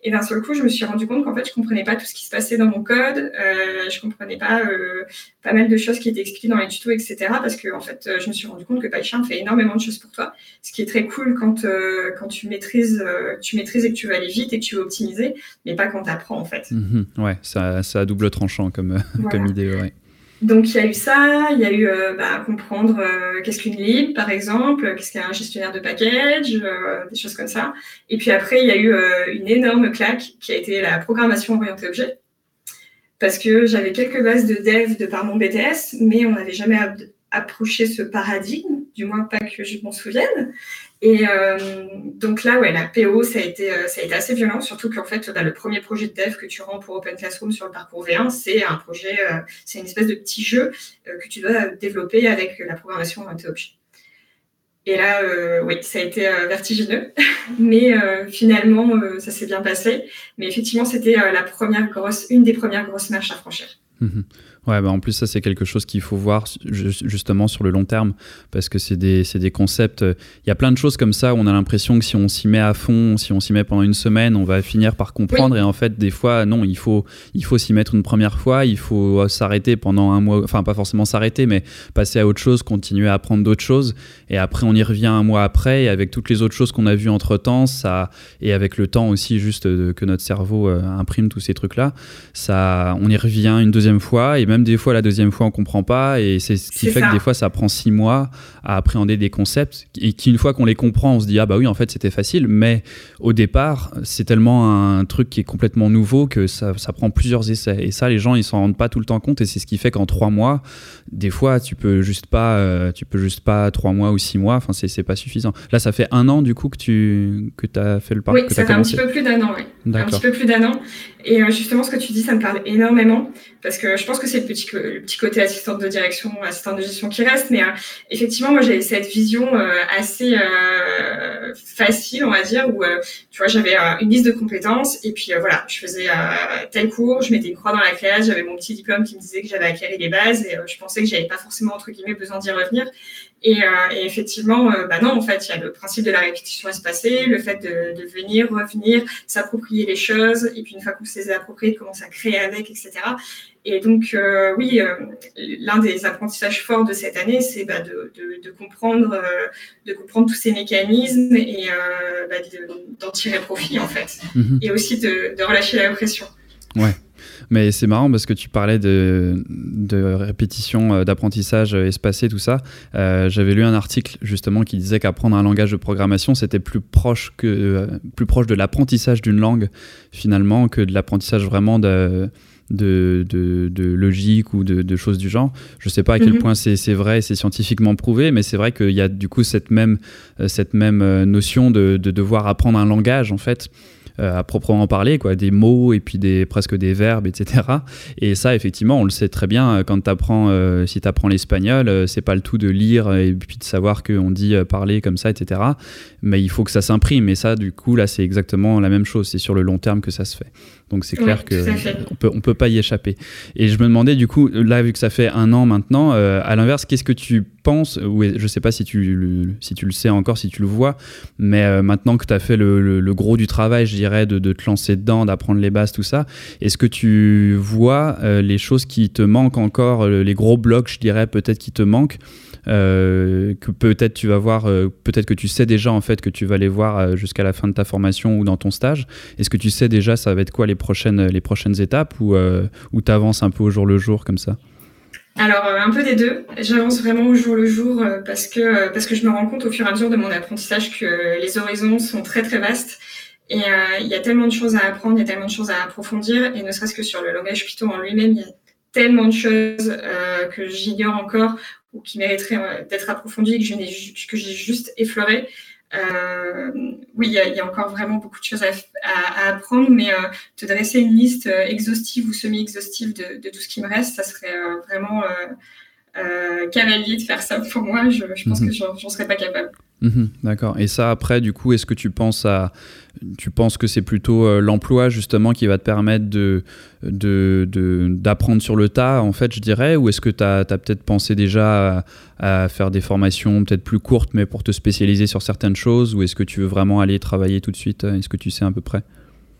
[0.02, 2.06] Et d'un seul coup, je me suis rendu compte qu'en fait, je comprenais pas tout
[2.06, 3.30] ce qui se passait dans mon code.
[3.90, 4.62] Je comprenais pas
[5.42, 7.16] pas mal de choses qui étaient expliquées dans les tutos, etc.
[7.28, 9.98] Parce que, en fait, je me suis rendu compte que PyCharm fait énormément de choses
[9.98, 10.32] pour toi.
[10.62, 11.66] Ce qui est très cool quand,
[12.18, 13.04] quand tu maîtrises,
[13.42, 14.85] tu maîtrises et que tu vas aller vite et que tu veux
[15.64, 16.70] mais pas quand tu apprends, en fait.
[16.70, 17.07] Mhm.
[17.18, 19.92] ouais, ça, ça a double tranchant comme, comme idée, ouais.
[20.42, 23.62] Donc il y a eu ça, il y a eu euh, bah, comprendre euh, qu'est-ce
[23.62, 27.72] qu'une lib par exemple, qu'est-ce qu'un gestionnaire de package, euh, des choses comme ça.
[28.11, 28.92] Et puis après il y a eu
[29.33, 32.18] une énorme claque qui a été la programmation orientée objet,
[33.20, 36.79] parce que j'avais quelques bases de dev de par mon BTS, mais on n'avait jamais
[37.31, 40.53] approché ce paradigme, du moins pas que je m'en souvienne.
[41.03, 41.59] Et euh,
[42.15, 44.88] donc là, ouais, la PO, ça a été, euh, ça a été assez violent, surtout
[44.88, 47.67] qu'en fait, bah, le premier projet de dev que tu rends pour Open Classroom sur
[47.67, 50.71] le parcours V1, c'est un projet, euh, c'est une espèce de petit jeu
[51.05, 53.71] que tu dois développer avec la programmation objet.
[54.87, 55.23] Et là,
[55.65, 57.12] oui, ça a été vertigineux,
[57.59, 57.95] mais
[58.31, 60.05] finalement, ça s'est bien passé.
[60.38, 63.67] Mais effectivement, c'était la première grosse, une des premières grosses marches à franchir.
[64.01, 64.23] Mmh
[64.68, 67.85] Ouais, bah en plus, ça, c'est quelque chose qu'il faut voir justement sur le long
[67.85, 68.14] terme,
[68.53, 70.03] parce que c'est des, des, concepts.
[70.03, 72.29] Il y a plein de choses comme ça où on a l'impression que si on
[72.29, 75.14] s'y met à fond, si on s'y met pendant une semaine, on va finir par
[75.14, 75.57] comprendre.
[75.57, 78.64] Et en fait, des fois, non, il faut, il faut s'y mettre une première fois,
[78.64, 82.62] il faut s'arrêter pendant un mois, enfin, pas forcément s'arrêter, mais passer à autre chose,
[82.62, 83.96] continuer à apprendre d'autres choses.
[84.31, 86.87] Et après, on y revient un mois après, et avec toutes les autres choses qu'on
[86.87, 90.83] a vues entre temps, ça, et avec le temps aussi, juste que notre cerveau euh,
[90.85, 91.94] imprime tous ces trucs-là,
[92.33, 94.38] ça, on y revient une deuxième fois.
[94.38, 96.21] Et même des fois, la deuxième fois, on comprend pas.
[96.21, 98.31] Et c'est ce qui fait que des fois, ça prend six mois
[98.62, 99.87] à appréhender des concepts.
[99.99, 102.11] Et qu'une fois qu'on les comprend, on se dit, ah bah oui, en fait, c'était
[102.11, 102.47] facile.
[102.49, 102.83] Mais
[103.21, 107.51] au départ, c'est tellement un truc qui est complètement nouveau que ça, ça prend plusieurs
[107.51, 107.79] essais.
[107.81, 109.41] Et ça, les gens, ils s'en rendent pas tout le temps compte.
[109.41, 110.62] Et c'est ce qui fait qu'en trois mois,
[111.11, 114.38] des fois, tu peux juste pas, euh, tu peux juste pas trois mois ou six
[114.38, 114.57] mois.
[114.57, 115.53] Enfin, c'est pas suffisant.
[115.73, 118.45] Là, ça fait un an, du coup, que tu que as fait le parcours.
[118.49, 119.95] Oui, ça fait un petit peu plus d'un an, oui.
[119.95, 120.81] Un petit peu plus d'un an.
[121.25, 123.31] Et euh, justement, ce que tu dis, ça me parle énormément
[123.62, 126.77] parce que je pense que c'est le petit, le petit côté assistante de direction, assistante
[126.77, 127.51] de gestion qui reste.
[127.51, 127.68] Mais euh,
[128.11, 130.37] effectivement, moi, j'avais cette vision euh, assez
[131.55, 132.83] facile, on va dire, où
[133.31, 136.07] tu vois, j'avais une liste de compétences et puis voilà, je faisais
[136.70, 139.20] tel cours, je mettais une croix dans la classe, j'avais mon petit diplôme qui me
[139.20, 142.14] disait que j'avais acquis les bases et je pensais que j'avais pas forcément entre guillemets
[142.14, 142.90] besoin d'y revenir.
[143.42, 143.59] Et,
[143.92, 147.25] et effectivement, bah non, en fait, il y a le principe de la répétition espacée,
[147.27, 151.18] le fait de, de venir, revenir, s'approprier les choses, et puis une fois qu'on se
[151.18, 152.90] les a de commencer à créer avec, etc.
[153.64, 154.88] Et donc, euh, oui, euh,
[155.37, 159.46] l'un des apprentissages forts de cette année, c'est bah, de, de, de, comprendre, euh,
[159.87, 161.68] de comprendre tous ces mécanismes et
[162.29, 162.37] bah,
[162.98, 164.18] d'en tirer profit, en fait.
[164.35, 164.59] Mhm.
[164.62, 166.27] Et aussi de, relâcher la pression.
[166.75, 166.94] Ouais.
[167.51, 169.44] Mais c'est marrant parce que tu parlais de,
[169.92, 172.59] répétition, d'apprentissage espacé, tout ça.
[172.94, 177.33] J'avais lu un article justement qui disait qu'apprendre un langage de programmation, c'était plus proche,
[177.37, 179.68] que, plus proche de l'apprentissage d'une langue
[180.11, 182.31] finalement que de l'apprentissage vraiment de
[182.70, 185.53] de, de, logique ou de, choses du genre.
[185.79, 186.38] Je ne sais pas à quel mhm.
[186.38, 189.70] point c'est vrai, c'est scientifiquement prouvé, mais c'est vrai qu'il y a du coup cette
[189.70, 189.98] même,
[190.40, 193.68] euh, cette même euh, notion de, devoir apprendre un langage en fait.
[194.20, 197.62] Euh, à proprement parler, quoi, des mots et puis des, presque des verbes, etc.
[198.18, 200.51] Et ça, effectivement, on le sait très bien quand tu apprends,
[200.87, 204.31] si tu apprends l'espagnol, c'est pas le tout de lire et puis de savoir qu'on
[204.31, 205.62] dit parler comme ça, etc.
[206.20, 207.31] Mais il faut que ça s'imprime.
[207.31, 209.29] Et ça, du coup, là, c'est exactement la même chose.
[209.29, 210.53] C'est sur le long terme que ça se fait.
[210.92, 213.16] Donc c'est clair qu'on que peut, on peut pas y échapper.
[213.57, 216.40] Et je me demandais du coup, là vu que ça fait un an maintenant, euh,
[216.44, 219.87] à l'inverse, qu'est-ce que tu penses, ou je sais pas si tu, le, si tu
[219.87, 220.98] le sais encore, si tu le vois,
[221.38, 224.64] mais euh, maintenant que tu as fait le, gros du travail, je dirais, de, te
[224.66, 226.26] lancer dedans, d'apprendre les bases, tout ça,
[226.61, 230.98] est-ce que tu vois euh, les choses qui te manquent encore, les gros blocs, je
[230.98, 232.18] dirais, peut-être qui te manquent
[232.68, 236.31] euh, que peut-être tu vas voir, euh, peut-être que tu sais déjà en fait que
[236.31, 239.07] tu vas les voir euh, jusqu'à la fin de ta formation ou dans ton stage.
[239.38, 242.37] Est-ce que tu sais déjà ça va être quoi les prochaines, les prochaines étapes ou,
[242.92, 244.57] ou tu avances un peu au jour le jour comme ça?
[245.37, 246.44] Alors un peu des deux.
[246.59, 249.70] J'avance vraiment au jour le jour parce que parce que je me rends compte au
[249.70, 252.98] fur et à mesure de mon apprentissage que les horizons sont très très vastes
[253.48, 253.62] et
[254.01, 255.83] il y a tellement de choses à apprendre, il y a tellement de choses à
[255.83, 258.53] approfondir et ne serait-ce que sur le langage Python en lui-même, il y a
[258.92, 259.96] tellement de choses
[260.55, 261.57] que j'ignore encore
[261.92, 265.48] ou qui mériterait euh, d'être approfondi et que j'ai juste effleuré.
[265.94, 266.72] Euh,
[267.14, 271.00] oui, il y, a encore vraiment beaucoup de choses à, apprendre, mais euh, te dresser
[271.00, 274.57] une liste exhaustive ou semi-exhaustive de, tout ce qui me reste, ça serait
[274.88, 275.22] vraiment
[276.70, 278.09] cavalier de faire ça pour moi.
[278.11, 278.68] Je, pense mhm.
[278.68, 279.70] que j'en serais pas capable.
[280.03, 280.79] Mhm, d'accord.
[280.81, 282.72] Et ça, après, du coup, est-ce que tu penses à,
[283.38, 286.64] tu penses que c'est plutôt euh, l'emploi justement qui va te permettre de,
[287.03, 291.37] d'apprendre sur le tas, en fait, je dirais, ou est-ce que tu as, peut-être pensé
[291.37, 292.05] déjà
[292.40, 296.22] à, faire des formations peut-être plus courtes, mais pour te spécialiser sur certaines choses, ou
[296.25, 298.03] est-ce que tu veux vraiment aller travailler tout de suite?
[298.03, 299.03] Est-ce que tu sais à peu près?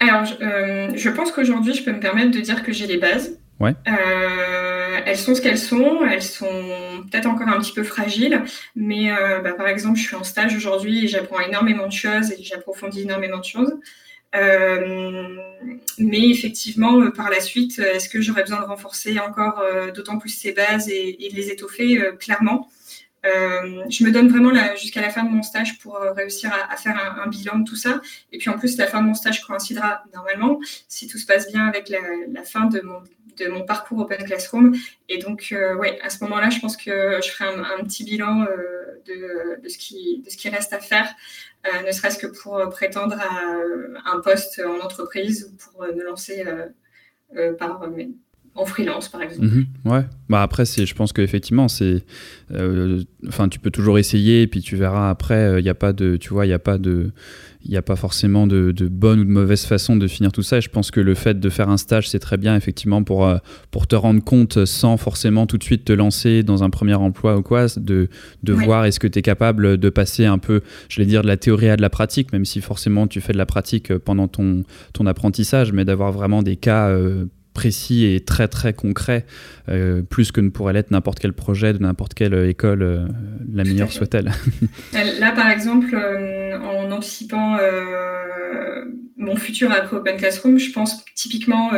[0.01, 0.35] Alors, je
[1.09, 3.39] euh, pense qu'aujourd'hui, je peux me permettre de dire que j'ai les bases.
[3.71, 6.05] Euh, elles sont ce qu'elles sont.
[6.05, 8.43] Elles sont peut-être encore un petit peu fragiles,
[8.75, 12.33] mais euh, bah, par exemple, je suis en stage aujourd'hui et j'apprends énormément de choses
[12.33, 13.75] et j'approfondis énormément de choses.
[14.35, 15.37] Euh,
[15.99, 19.63] mais effectivement, par la suite, est-ce que j'aurais besoin de renforcer encore
[19.95, 22.01] d'autant plus ces bases et, de les étoffer?
[22.19, 22.71] Clairement.
[23.25, 27.29] je me donne vraiment jusqu'à la fin de mon stage pour réussir à, faire un,
[27.29, 28.01] bilan de tout ça.
[28.33, 31.53] Et puis en plus, la fin de mon stage coïncidera normalement, si tout se passe
[31.53, 33.03] bien, avec la fin de mon
[33.39, 34.75] de mon parcours Open Classroom.
[35.09, 38.43] Et donc, euh, ouais, à ce moment-là, je pense que je ferai un, petit bilan
[38.43, 38.47] euh,
[39.07, 41.09] de, de, ce qui, de ce qui reste à faire,
[41.67, 46.45] euh, ne serait-ce que pour prétendre à un poste en entreprise ou pour me lancer
[47.59, 47.83] par
[48.55, 49.47] en freelance par exemple.
[49.47, 50.05] Mhm, ouais.
[50.29, 52.05] Bah après c'est je pense qu'effectivement c'est
[53.27, 56.19] enfin tu peux toujours essayer et puis tu verras après il n'y a pas de
[56.19, 57.13] tu vois il y a pas de
[57.65, 60.59] il n'y a pas forcément de, bonne ou de mauvaise façon de finir tout ça.
[60.59, 63.27] Et je pense que le fait de faire un stage, c'est très bien, effectivement, pour,
[63.27, 63.39] euh,
[63.71, 67.37] pour te rendre compte sans forcément tout de suite te lancer dans un premier emploi
[67.37, 68.09] ou quoi, de,
[68.43, 71.29] de voir est-ce que tu es capable de passer un peu, je vais dire, de
[71.29, 74.29] la théorie à de la pratique, même si forcément tu fais de la pratique pendant
[74.29, 76.89] ton, ton apprentissage, mais d'avoir vraiment des cas.
[76.89, 79.25] Euh, précis et très très concret,
[79.69, 83.07] euh, plus que ne pourrait l'être n'importe quel projet de n'importe quelle école, euh,
[83.53, 84.33] la meilleure soit-elle.
[85.21, 87.59] Là, par exemple, euh, en anticipant
[89.17, 91.71] mon futur après Open Classroom, je pense typiquement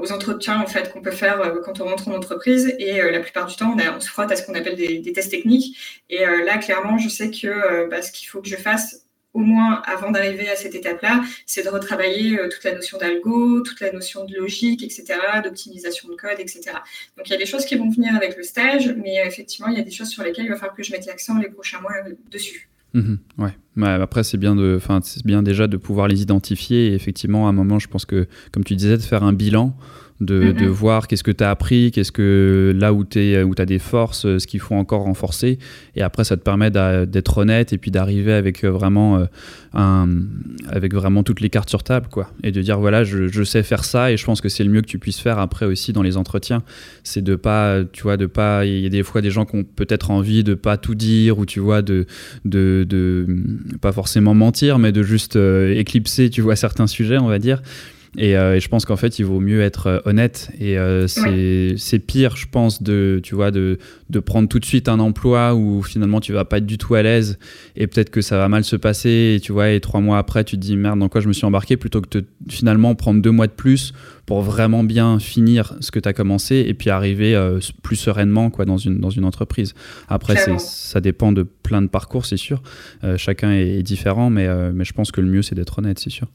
[0.00, 3.46] aux entretiens en fait qu'on peut faire quand on rentre en entreprise et la plupart
[3.46, 6.02] du temps, on, se frotte à ce qu'on appelle des, tests techniques.
[6.10, 9.82] Et là, clairement, je sais que bah, ce qu'il faut que je fasse au moins
[9.86, 13.92] avant d'arriver à cette étape-là, c'est de retravailler euh, toute la notion d'algo, toute la
[13.92, 15.04] notion de logique, etc.,
[15.42, 16.60] d'optimisation de code, etc.
[17.16, 19.68] Donc il y a des choses qui vont venir avec le stage, mais euh, effectivement,
[19.68, 21.48] il y a des choses sur lesquelles il va falloir que je mette l'accent les
[21.48, 22.68] prochains mois euh, dessus.
[22.94, 23.88] Mhm, ouais.
[23.88, 26.88] après, c'est bien, de, c'est bien déjà de pouvoir les identifier.
[26.88, 29.74] Et effectivement, à un moment, je pense que, comme tu disais, de faire un bilan
[30.20, 33.66] de, de voir qu'est-ce que tu as appris, qu'est-ce que là où tu où as
[33.66, 35.58] des forces, ce qu'il faut encore renforcer.
[35.96, 39.24] Et après, ça te permet d'être honnête et puis d'arriver avec euh, vraiment, euh,
[39.74, 40.08] un,
[40.68, 42.08] avec vraiment toutes les cartes sur table.
[42.10, 42.30] Quoi.
[42.42, 44.70] Et de dire, voilà, je, je sais faire ça et je pense que c'est le
[44.70, 46.62] mieux que tu puisses faire après aussi dans les entretiens.
[47.02, 48.64] C'est de pas, tu vois, de pas.
[48.64, 51.38] Il y a des fois des gens qui ont peut-être envie de pas tout dire
[51.38, 52.06] ou tu vois, de,
[52.44, 53.26] de, de
[53.80, 57.62] pas forcément mentir, mais de juste euh, éclipser, tu vois, certains sujets, on va dire.
[58.18, 60.50] Euh, et, je pense qu'en fait, il vaut mieux être euh, honnête.
[60.60, 63.78] Et euh, c'est pire, je pense, de, tu vois, de,
[64.10, 66.94] de prendre tout de suite un emploi où finalement tu vas pas être du tout
[66.94, 67.38] à l'aise
[67.76, 69.34] et peut-être que ça va mal se passer.
[69.36, 71.32] Et tu vois, et trois mois après, tu te dis merde, dans quoi je me
[71.32, 73.92] suis embarqué plutôt que de finalement prendre deux mois de plus
[74.26, 77.36] pour vraiment bien finir ce que tu as commencé et puis arriver
[77.82, 79.74] plus sereinement quoi, dans, une, dans une entreprise.
[80.08, 82.62] Après, ça dépend de plein de parcours, c'est sûr.
[83.16, 86.28] chacun est, différent, mais, mais je pense que le mieux, c'est d'être honnête, c'est sûr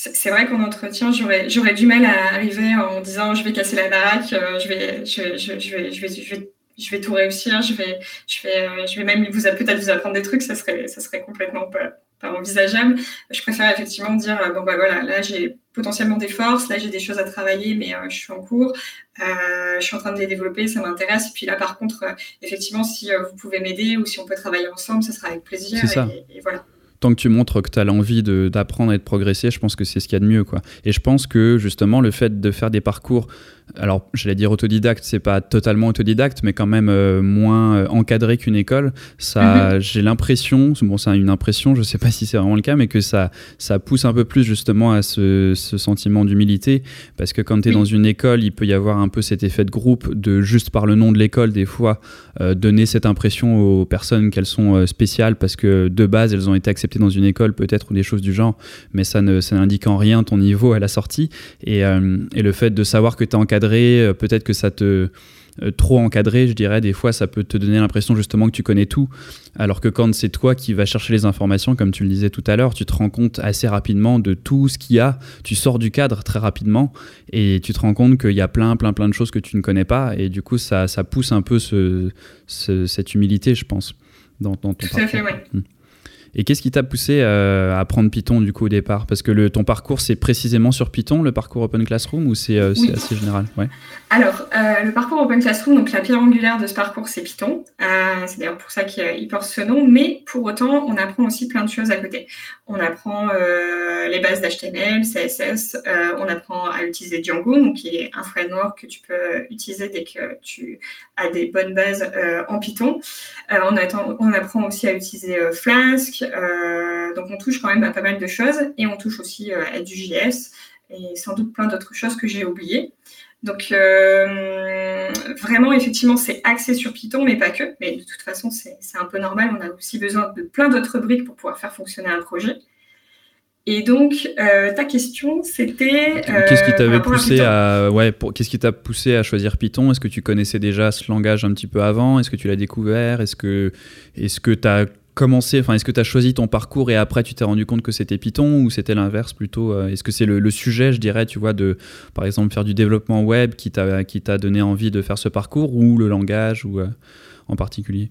[0.00, 3.88] c'est vrai qu'en entretien, j'aurais, du mal à arriver en disant je vais casser la
[3.88, 6.00] baraque, euh, je vais, je, vais, je, vais, je,
[6.34, 9.78] vais, je vais tout réussir, je vais, je vais, euh, je vais même vous peut-être
[9.78, 12.96] vous apprendre des trucs, ça serait, ça serait complètement pas, pas envisageable.
[13.30, 16.88] Je préfère effectivement dire euh, bon bah voilà, là j'ai potentiellement des forces, là j'ai
[16.88, 18.72] des choses à travailler, mais je suis en cours,
[19.18, 21.28] je suis en train de les développer, ça m'intéresse.
[21.28, 22.06] Et puis là par contre,
[22.40, 25.84] effectivement, si vous pouvez m'aider ou si on peut travailler ensemble, ça sera avec plaisir.
[26.30, 26.64] et voilà
[27.00, 29.84] tant que tu montres que tu as l'envie d'apprendre et de progresser, je pense que
[29.84, 30.44] c'est ce qu'il y a de mieux.
[30.44, 30.60] Quoi.
[30.84, 33.26] Et je pense que justement, le fait de faire des parcours
[33.76, 38.36] alors j'allais dire autodidacte, c'est pas totalement autodidacte, mais quand même euh, moins euh, encadré
[38.36, 38.92] qu'une école.
[39.18, 39.80] Ça, mhm.
[39.80, 42.88] j'ai l'impression, bon, c'est une impression, je sais pas si c'est vraiment le cas, mais
[42.88, 46.82] que ça, ça pousse un peu plus justement à ce, sentiment d'humilité,
[47.16, 49.42] parce que quand tu es dans une école, il peut y avoir un peu cet
[49.42, 52.00] effet de groupe, de juste par le nom de l'école, des fois,
[52.40, 56.54] euh, donner cette impression aux personnes qu'elles sont spéciales, parce que de base, elles ont
[56.54, 58.56] été acceptées dans une école, peut-être, ou des choses du genre,
[58.92, 61.30] mais ça ne, ça n'indique en rien ton niveau à la sortie.
[61.64, 65.10] Et, et le fait de savoir que tu es encadré euh, peut-être que ça te
[65.62, 68.62] euh, trop encadré, je dirais, des fois ça peut te donner l'impression justement que tu
[68.62, 69.08] connais tout,
[69.56, 72.44] alors que quand c'est toi qui vas chercher les informations, comme tu le disais tout
[72.46, 75.54] à l'heure, tu te rends compte assez rapidement de tout ce qu'il y a, tu
[75.54, 76.92] sors du cadre très rapidement
[77.32, 79.56] et tu te rends compte qu'il y a plein, plein, plein de choses que tu
[79.56, 80.14] ne connais pas.
[80.16, 82.10] Et du coup ça, ça pousse un peu ce,
[82.46, 83.94] cette humilité, je pense,
[84.40, 85.44] dans, ton Tout à fait, ouais.
[86.34, 89.06] Et qu'est-ce qui t'a poussé à apprendre Python du coup au départ?
[89.06, 92.58] Parce que le, ton parcours c'est précisément sur Python, le parcours Open Classroom, ou c'est
[92.58, 93.46] assez général?
[93.56, 93.68] Ouais.
[94.10, 94.46] Alors,
[94.84, 97.64] le parcours Open Classroom, donc la pierre angulaire de ce parcours c'est Python.
[98.26, 101.64] c'est d'ailleurs pour ça qu'il porte ce nom, mais pour autant on apprend aussi plein
[101.64, 102.26] de choses à côté.
[102.66, 103.28] On apprend
[104.08, 105.76] les bases d'HTML, CSS,
[106.18, 110.04] on apprend à utiliser Django, donc qui est un framework que tu peux utiliser dès
[110.04, 110.78] que tu
[111.16, 112.10] as des bonnes bases
[112.48, 113.00] en Python.
[113.50, 118.02] on, attend, on apprend aussi à utiliser Flask, donc on touche quand même à pas
[118.02, 120.52] mal de choses et on touche aussi à du JS
[120.90, 122.92] et sans doute plein d'autres choses que j'ai oubliées.
[123.42, 125.08] Donc euh,
[125.40, 127.74] vraiment, effectivement, c'est axé sur Python, mais pas que.
[127.80, 129.50] Mais de toute façon, c'est un peu normal.
[129.58, 132.56] On a aussi besoin de plein d'autres briques pour pouvoir faire fonctionner un projet.
[133.66, 136.22] Et donc, euh, ta question, c'était.
[136.48, 139.90] qu'est-ce qui t'avait poussé à, ouais, qu'est-ce qui t'a poussé à choisir Python?
[139.90, 142.18] Est-ce que tu connaissais déjà ce langage un petit peu avant?
[142.18, 143.20] Est-ce que tu l'as découvert?
[143.22, 143.72] Est-ce que,
[144.16, 144.86] est-ce que t'as
[145.60, 147.92] enfin, est-ce que tu as choisi ton parcours et après tu t'es rendu compte que
[147.92, 151.38] c'était Python ou c'était l'inverse plutôt euh, Est-ce que c'est le, sujet, je dirais, tu
[151.38, 151.78] vois, de
[152.14, 155.98] par exemple faire du développement web qui t'a donné envie de faire ce parcours ou
[155.98, 156.88] le langage ou euh,
[157.48, 158.10] en particulier?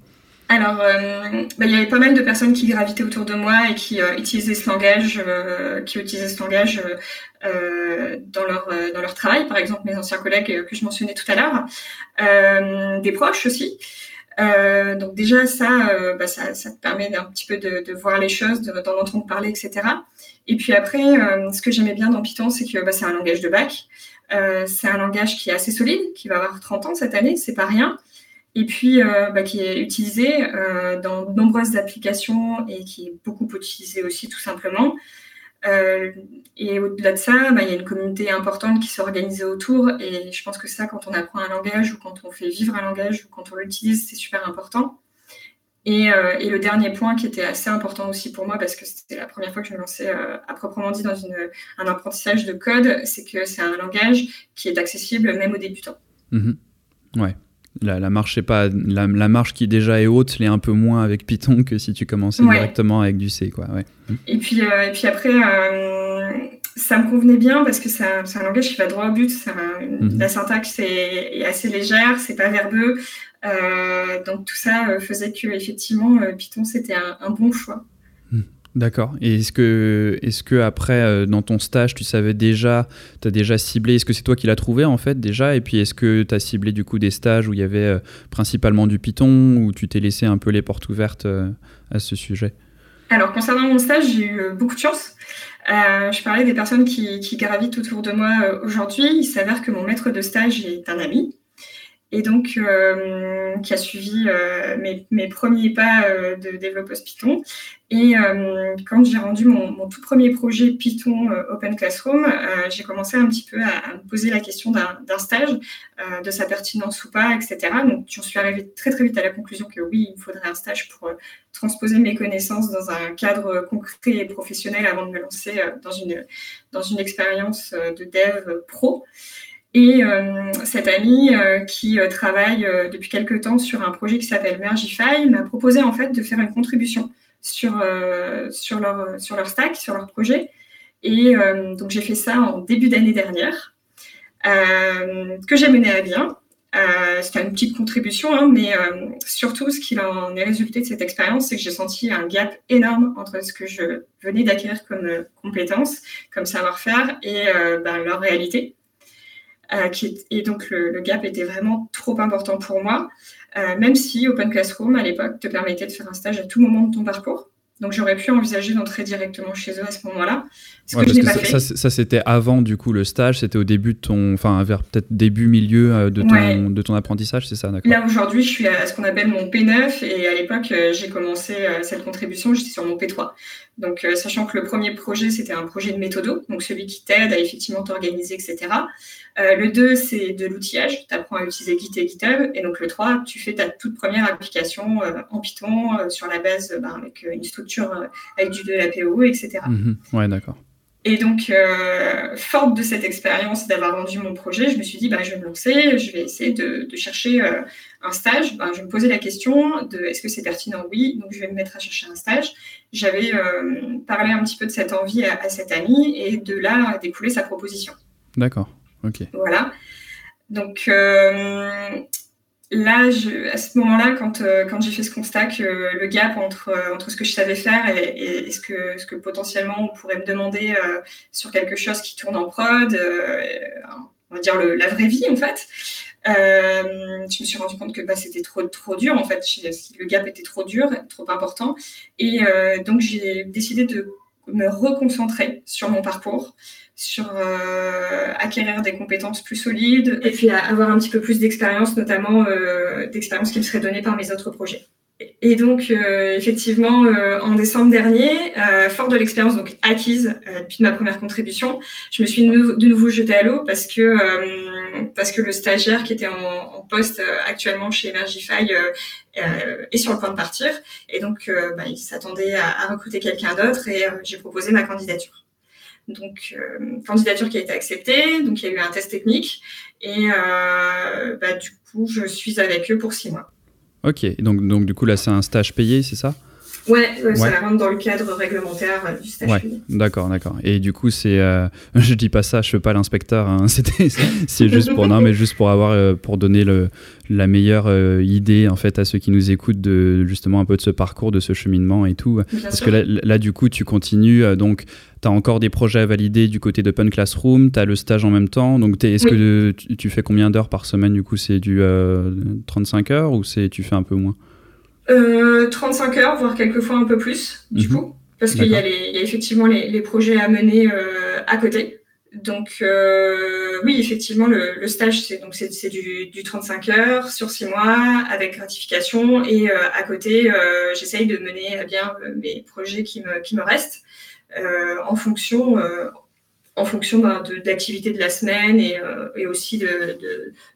[0.52, 3.70] Alors, euh, bah, il y avait pas mal de personnes qui gravitaient autour de moi
[3.70, 5.22] et qui utilisaient ce langage,
[8.34, 9.48] dans leur travail.
[9.48, 13.78] Par exemple, mes anciens collègues que je mentionnais tout à l'heure, des proches aussi.
[14.40, 18.20] Euh, donc déjà ça, euh, bah, ça, ça, te permet un petit peu de, voir
[18.20, 19.82] les choses, d'en entendre parler, etc.
[20.48, 23.14] Et puis après, euh, ce que j'aimais bien dans Python, c'est que bah, c'est un
[23.14, 23.88] langage de bac.
[24.68, 27.56] C'est un langage qui est assez solide, qui va avoir 30 ans cette année, c'est
[27.56, 27.98] pas rien.
[28.54, 30.46] Et puis bah, qui est utilisé
[31.02, 34.96] dans de nombreuses applications et qui est beaucoup utilisé aussi tout simplement.
[35.68, 36.12] Euh,
[36.58, 39.90] et au-delà de ça, bah, il y a une communauté importante qui s'est organisée autour.
[40.00, 42.76] Et je pense que ça, quand on apprend un langage ou quand on fait vivre
[42.76, 45.00] un langage ou quand on l'utilise, c'est super important.
[45.86, 49.16] Et, euh, le dernier point qui était assez important aussi pour moi, parce que c'était
[49.16, 51.18] la première fois que je me lançais euh, à proprement dit dans
[51.78, 55.98] un apprentissage de code, c'est que c'est un langage qui est accessible même aux débutants.
[56.32, 56.52] Mmh
[57.16, 57.36] ouais.
[57.82, 61.64] La, marche, pas la, marche qui déjà est haute, l'est un peu moins avec Python
[61.64, 63.68] que si tu commençais directement avec du C, quoi.
[63.74, 63.86] Ouais.
[64.28, 66.32] Et puis, euh, et puis après, euh,
[66.76, 69.32] ça me convenait bien parce que c'est un, langage qui va droit au but.
[70.02, 70.18] Mhm.
[70.18, 73.00] La syntaxe est, assez légère, c'est pas verbeux.
[73.46, 77.86] Euh, donc tout ça faisait que effectivement Python c'était un, bon choix.
[78.76, 79.16] D'accord.
[79.20, 82.88] Et est-ce que, est que après, euh, dans ton stage, tu savais déjà,
[83.22, 85.56] tu as déjà ciblé, est-ce que c'est toi qui l'as trouvé en fait déjà?
[85.56, 87.80] Et puis est-ce que tu as ciblé du coup des stages où il y avait
[87.80, 91.50] euh, principalement du Python, où tu t'es laissé un peu les portes ouvertes euh,
[91.90, 92.54] à ce sujet?
[93.10, 95.16] Alors concernant mon stage, j'ai eu beaucoup de chance.
[95.68, 99.10] je parlais des personnes qui, qui gravitent autour de moi aujourd'hui.
[99.16, 101.34] Il s'avère que mon maître de stage est un ami
[102.12, 107.44] et donc euh, qui a suivi euh, mes, mes, premiers pas euh, de développeuse Python.
[107.92, 108.14] Et
[108.88, 112.24] quand j'ai rendu mon, mon, tout premier projet Python Open Classroom,
[112.70, 115.50] j'ai commencé un petit peu à, à me poser la question d'un stage,
[116.24, 117.58] de sa pertinence ou pas, etc.
[117.88, 120.48] Donc j'en suis arrivée très très vite à la conclusion que oui, il me faudrait
[120.48, 121.10] un stage pour
[121.52, 126.28] transposer mes connaissances dans un cadre concret et professionnel avant de me lancer dans une,
[126.72, 129.04] dans une expérience de dev pro.
[129.74, 134.26] Et euh, cette amie euh, qui euh, travaille depuis quelques temps sur un projet qui
[134.26, 137.82] s'appelle Mergify m'a proposé en fait de faire une contribution sur,
[138.52, 140.50] sur, leur, sur leur stack, sur leur projet.
[141.04, 141.36] Et
[141.78, 143.76] donc j'ai fait ça en début d'année dernière,
[144.44, 146.36] que j'ai mené à bien.
[147.22, 148.74] C'était une petite contribution, hein, mais
[149.26, 152.58] surtout ce qui en est résulté de cette expérience, c'est que j'ai senti un gap
[152.68, 155.08] énorme entre ce que je venais d'acquérir comme
[155.42, 156.02] compétences,
[156.34, 157.46] comme savoir-faire, et
[157.86, 158.76] ben, leur réalité.
[159.74, 159.90] Euh,
[160.32, 163.10] et donc le, gap était vraiment trop important pour moi,
[163.58, 166.60] euh, même si Open Classroom à l'époque te permettait de faire un stage à tout
[166.60, 167.50] moment de ton parcours.
[167.80, 170.44] Donc j'aurais pu envisager d'entrer directement chez eux à ce moment-là.
[170.86, 171.78] Ce que je pas ça, fait.
[171.78, 175.08] ça, c'était avant du coup le stage, c'était au début de ton, enfin vers peut-être
[175.12, 178.86] début milieu euh, de ton, de ton apprentissage, c'est ça, Là aujourd'hui, je suis à
[178.86, 182.98] ce qu'on appelle mon P9 et à l'époque j'ai commencé cette contribution, j'étais sur mon
[182.98, 183.30] P3.
[183.80, 187.34] Donc sachant que le premier projet c'était un projet de méthodo, donc celui qui t'aide
[187.34, 188.68] à effectivement t'organiser, etc.
[189.40, 191.08] Euh, le 2, c'est de l'outillage.
[191.08, 192.52] Tu apprends à utiliser Git et GitHub.
[192.54, 196.28] Et donc, le 3, tu fais ta toute première application euh, en Python euh, sur
[196.28, 199.60] la base ben, avec une structure avec du de la PO, etc.
[199.68, 199.98] Mhm.
[200.14, 200.58] Ouais, d'accord.
[201.06, 201.50] Et donc,
[202.36, 205.38] forte de cette expérience d'avoir vendu mon projet, je me suis dit, bah, je vais
[205.38, 207.42] me lancer, je vais essayer de, chercher
[208.02, 208.58] un stage.
[208.58, 210.86] Ben, je me poser la question de est-ce que c'est pertinent?
[210.92, 212.54] Oui, donc je vais me mettre à chercher un stage.
[212.94, 213.32] J'avais
[214.08, 216.98] parlé un petit peu de cette envie à, à cet ami et de là a
[216.98, 217.94] découlé sa proposition.
[218.38, 218.70] D'accord.
[219.34, 219.72] Voilà.
[220.50, 222.02] Donc, euh,
[222.72, 226.38] là, je, à ce moment-là, quand, euh, quand j'ai fait ce constat que le gap
[226.38, 229.76] entre, euh, entre ce que je savais faire et, et, ce, que, ce que potentiellement
[229.80, 233.00] on pourrait me demander euh, sur quelque chose qui tourne en prod,
[234.32, 235.68] on va dire le, la vraie vie en fait,
[236.36, 239.44] je me suis rendu compte que bah, c'était trop, dur en fait,
[240.00, 241.76] le gap était trop dur, trop important.
[242.18, 242.42] Et
[242.86, 244.14] donc j'ai décidé de
[244.54, 246.56] me reconcentrer sur mon parcours,
[246.96, 251.96] sur euh, acquérir des compétences plus solides et puis avoir un petit peu plus d'expérience,
[251.96, 254.86] notamment euh, d'expérience qui me serait donnée par mes autres projets.
[255.42, 260.82] Et donc, euh, effectivement, euh, en décembre dernier, euh, fort de l'expérience donc acquise depuis
[260.82, 261.80] ma première contribution,
[262.10, 264.02] je me suis de nouveau jetée à l'eau parce que
[265.16, 268.68] parce que le stagiaire qui était en, poste actuellement chez Emergify
[269.36, 270.72] est sur le point de partir,
[271.08, 275.46] et donc bah, il s'attendait à, à, recruter quelqu'un d'autre, et j'ai proposé ma candidature.
[276.08, 276.58] Donc,
[277.06, 279.62] candidature qui a été acceptée, donc il y a eu un test technique,
[280.02, 283.52] et bah, du coup, je suis avec eux pour six mois.
[284.04, 286.34] Ok, donc, donc du coup là c'est un stage payé, c'est ça?
[286.88, 289.50] Ouais, ça rentre dans le cadre réglementaire euh, du stage.
[289.50, 290.56] Ouais, d'accord, d'accord.
[290.64, 293.48] Et du coup, c'est, euh, je dis pas ça, je fais pas l'inspecteur.
[293.48, 296.90] Hein, c'était, c'est juste pour non, mais juste pour avoir, euh, pour donner le,
[297.30, 300.82] la meilleure idée en fait à ceux qui nous écoutent de justement un peu de
[300.82, 302.42] ce parcours, de ce cheminement et tout.
[302.64, 304.86] Parce que là, là, du coup, tu continues donc
[305.22, 308.24] tu as encore des projets à valider du côté d'Open Classroom, tu as le stage
[308.24, 308.80] en même temps.
[308.80, 311.82] Donc, est-ce que tu, fais combien d'heures par semaine Du coup, c'est du
[312.68, 314.36] 35 euh, heures ou c'est tu fais un peu moins?
[315.10, 317.96] Euh, 35 heures, voire quelquefois un peu plus, du mhm.
[317.96, 318.16] coup.
[318.40, 318.88] Parce qu'il y, a
[319.22, 322.00] effectivement les, projets à mener euh, à côté.
[322.34, 327.66] Donc, euh, oui, effectivement, le, stage, c'est donc c'est du, du, 35 heures sur 6
[327.66, 329.44] mois avec gratification.
[329.44, 330.50] Et à côté,
[330.98, 334.04] j'essaye de mener à bien mes projets qui me, qui me restent.
[334.58, 336.10] Euh, en fonction euh,
[336.76, 340.18] en fonction ben, d'activité de, la semaine et, euh, et aussi de,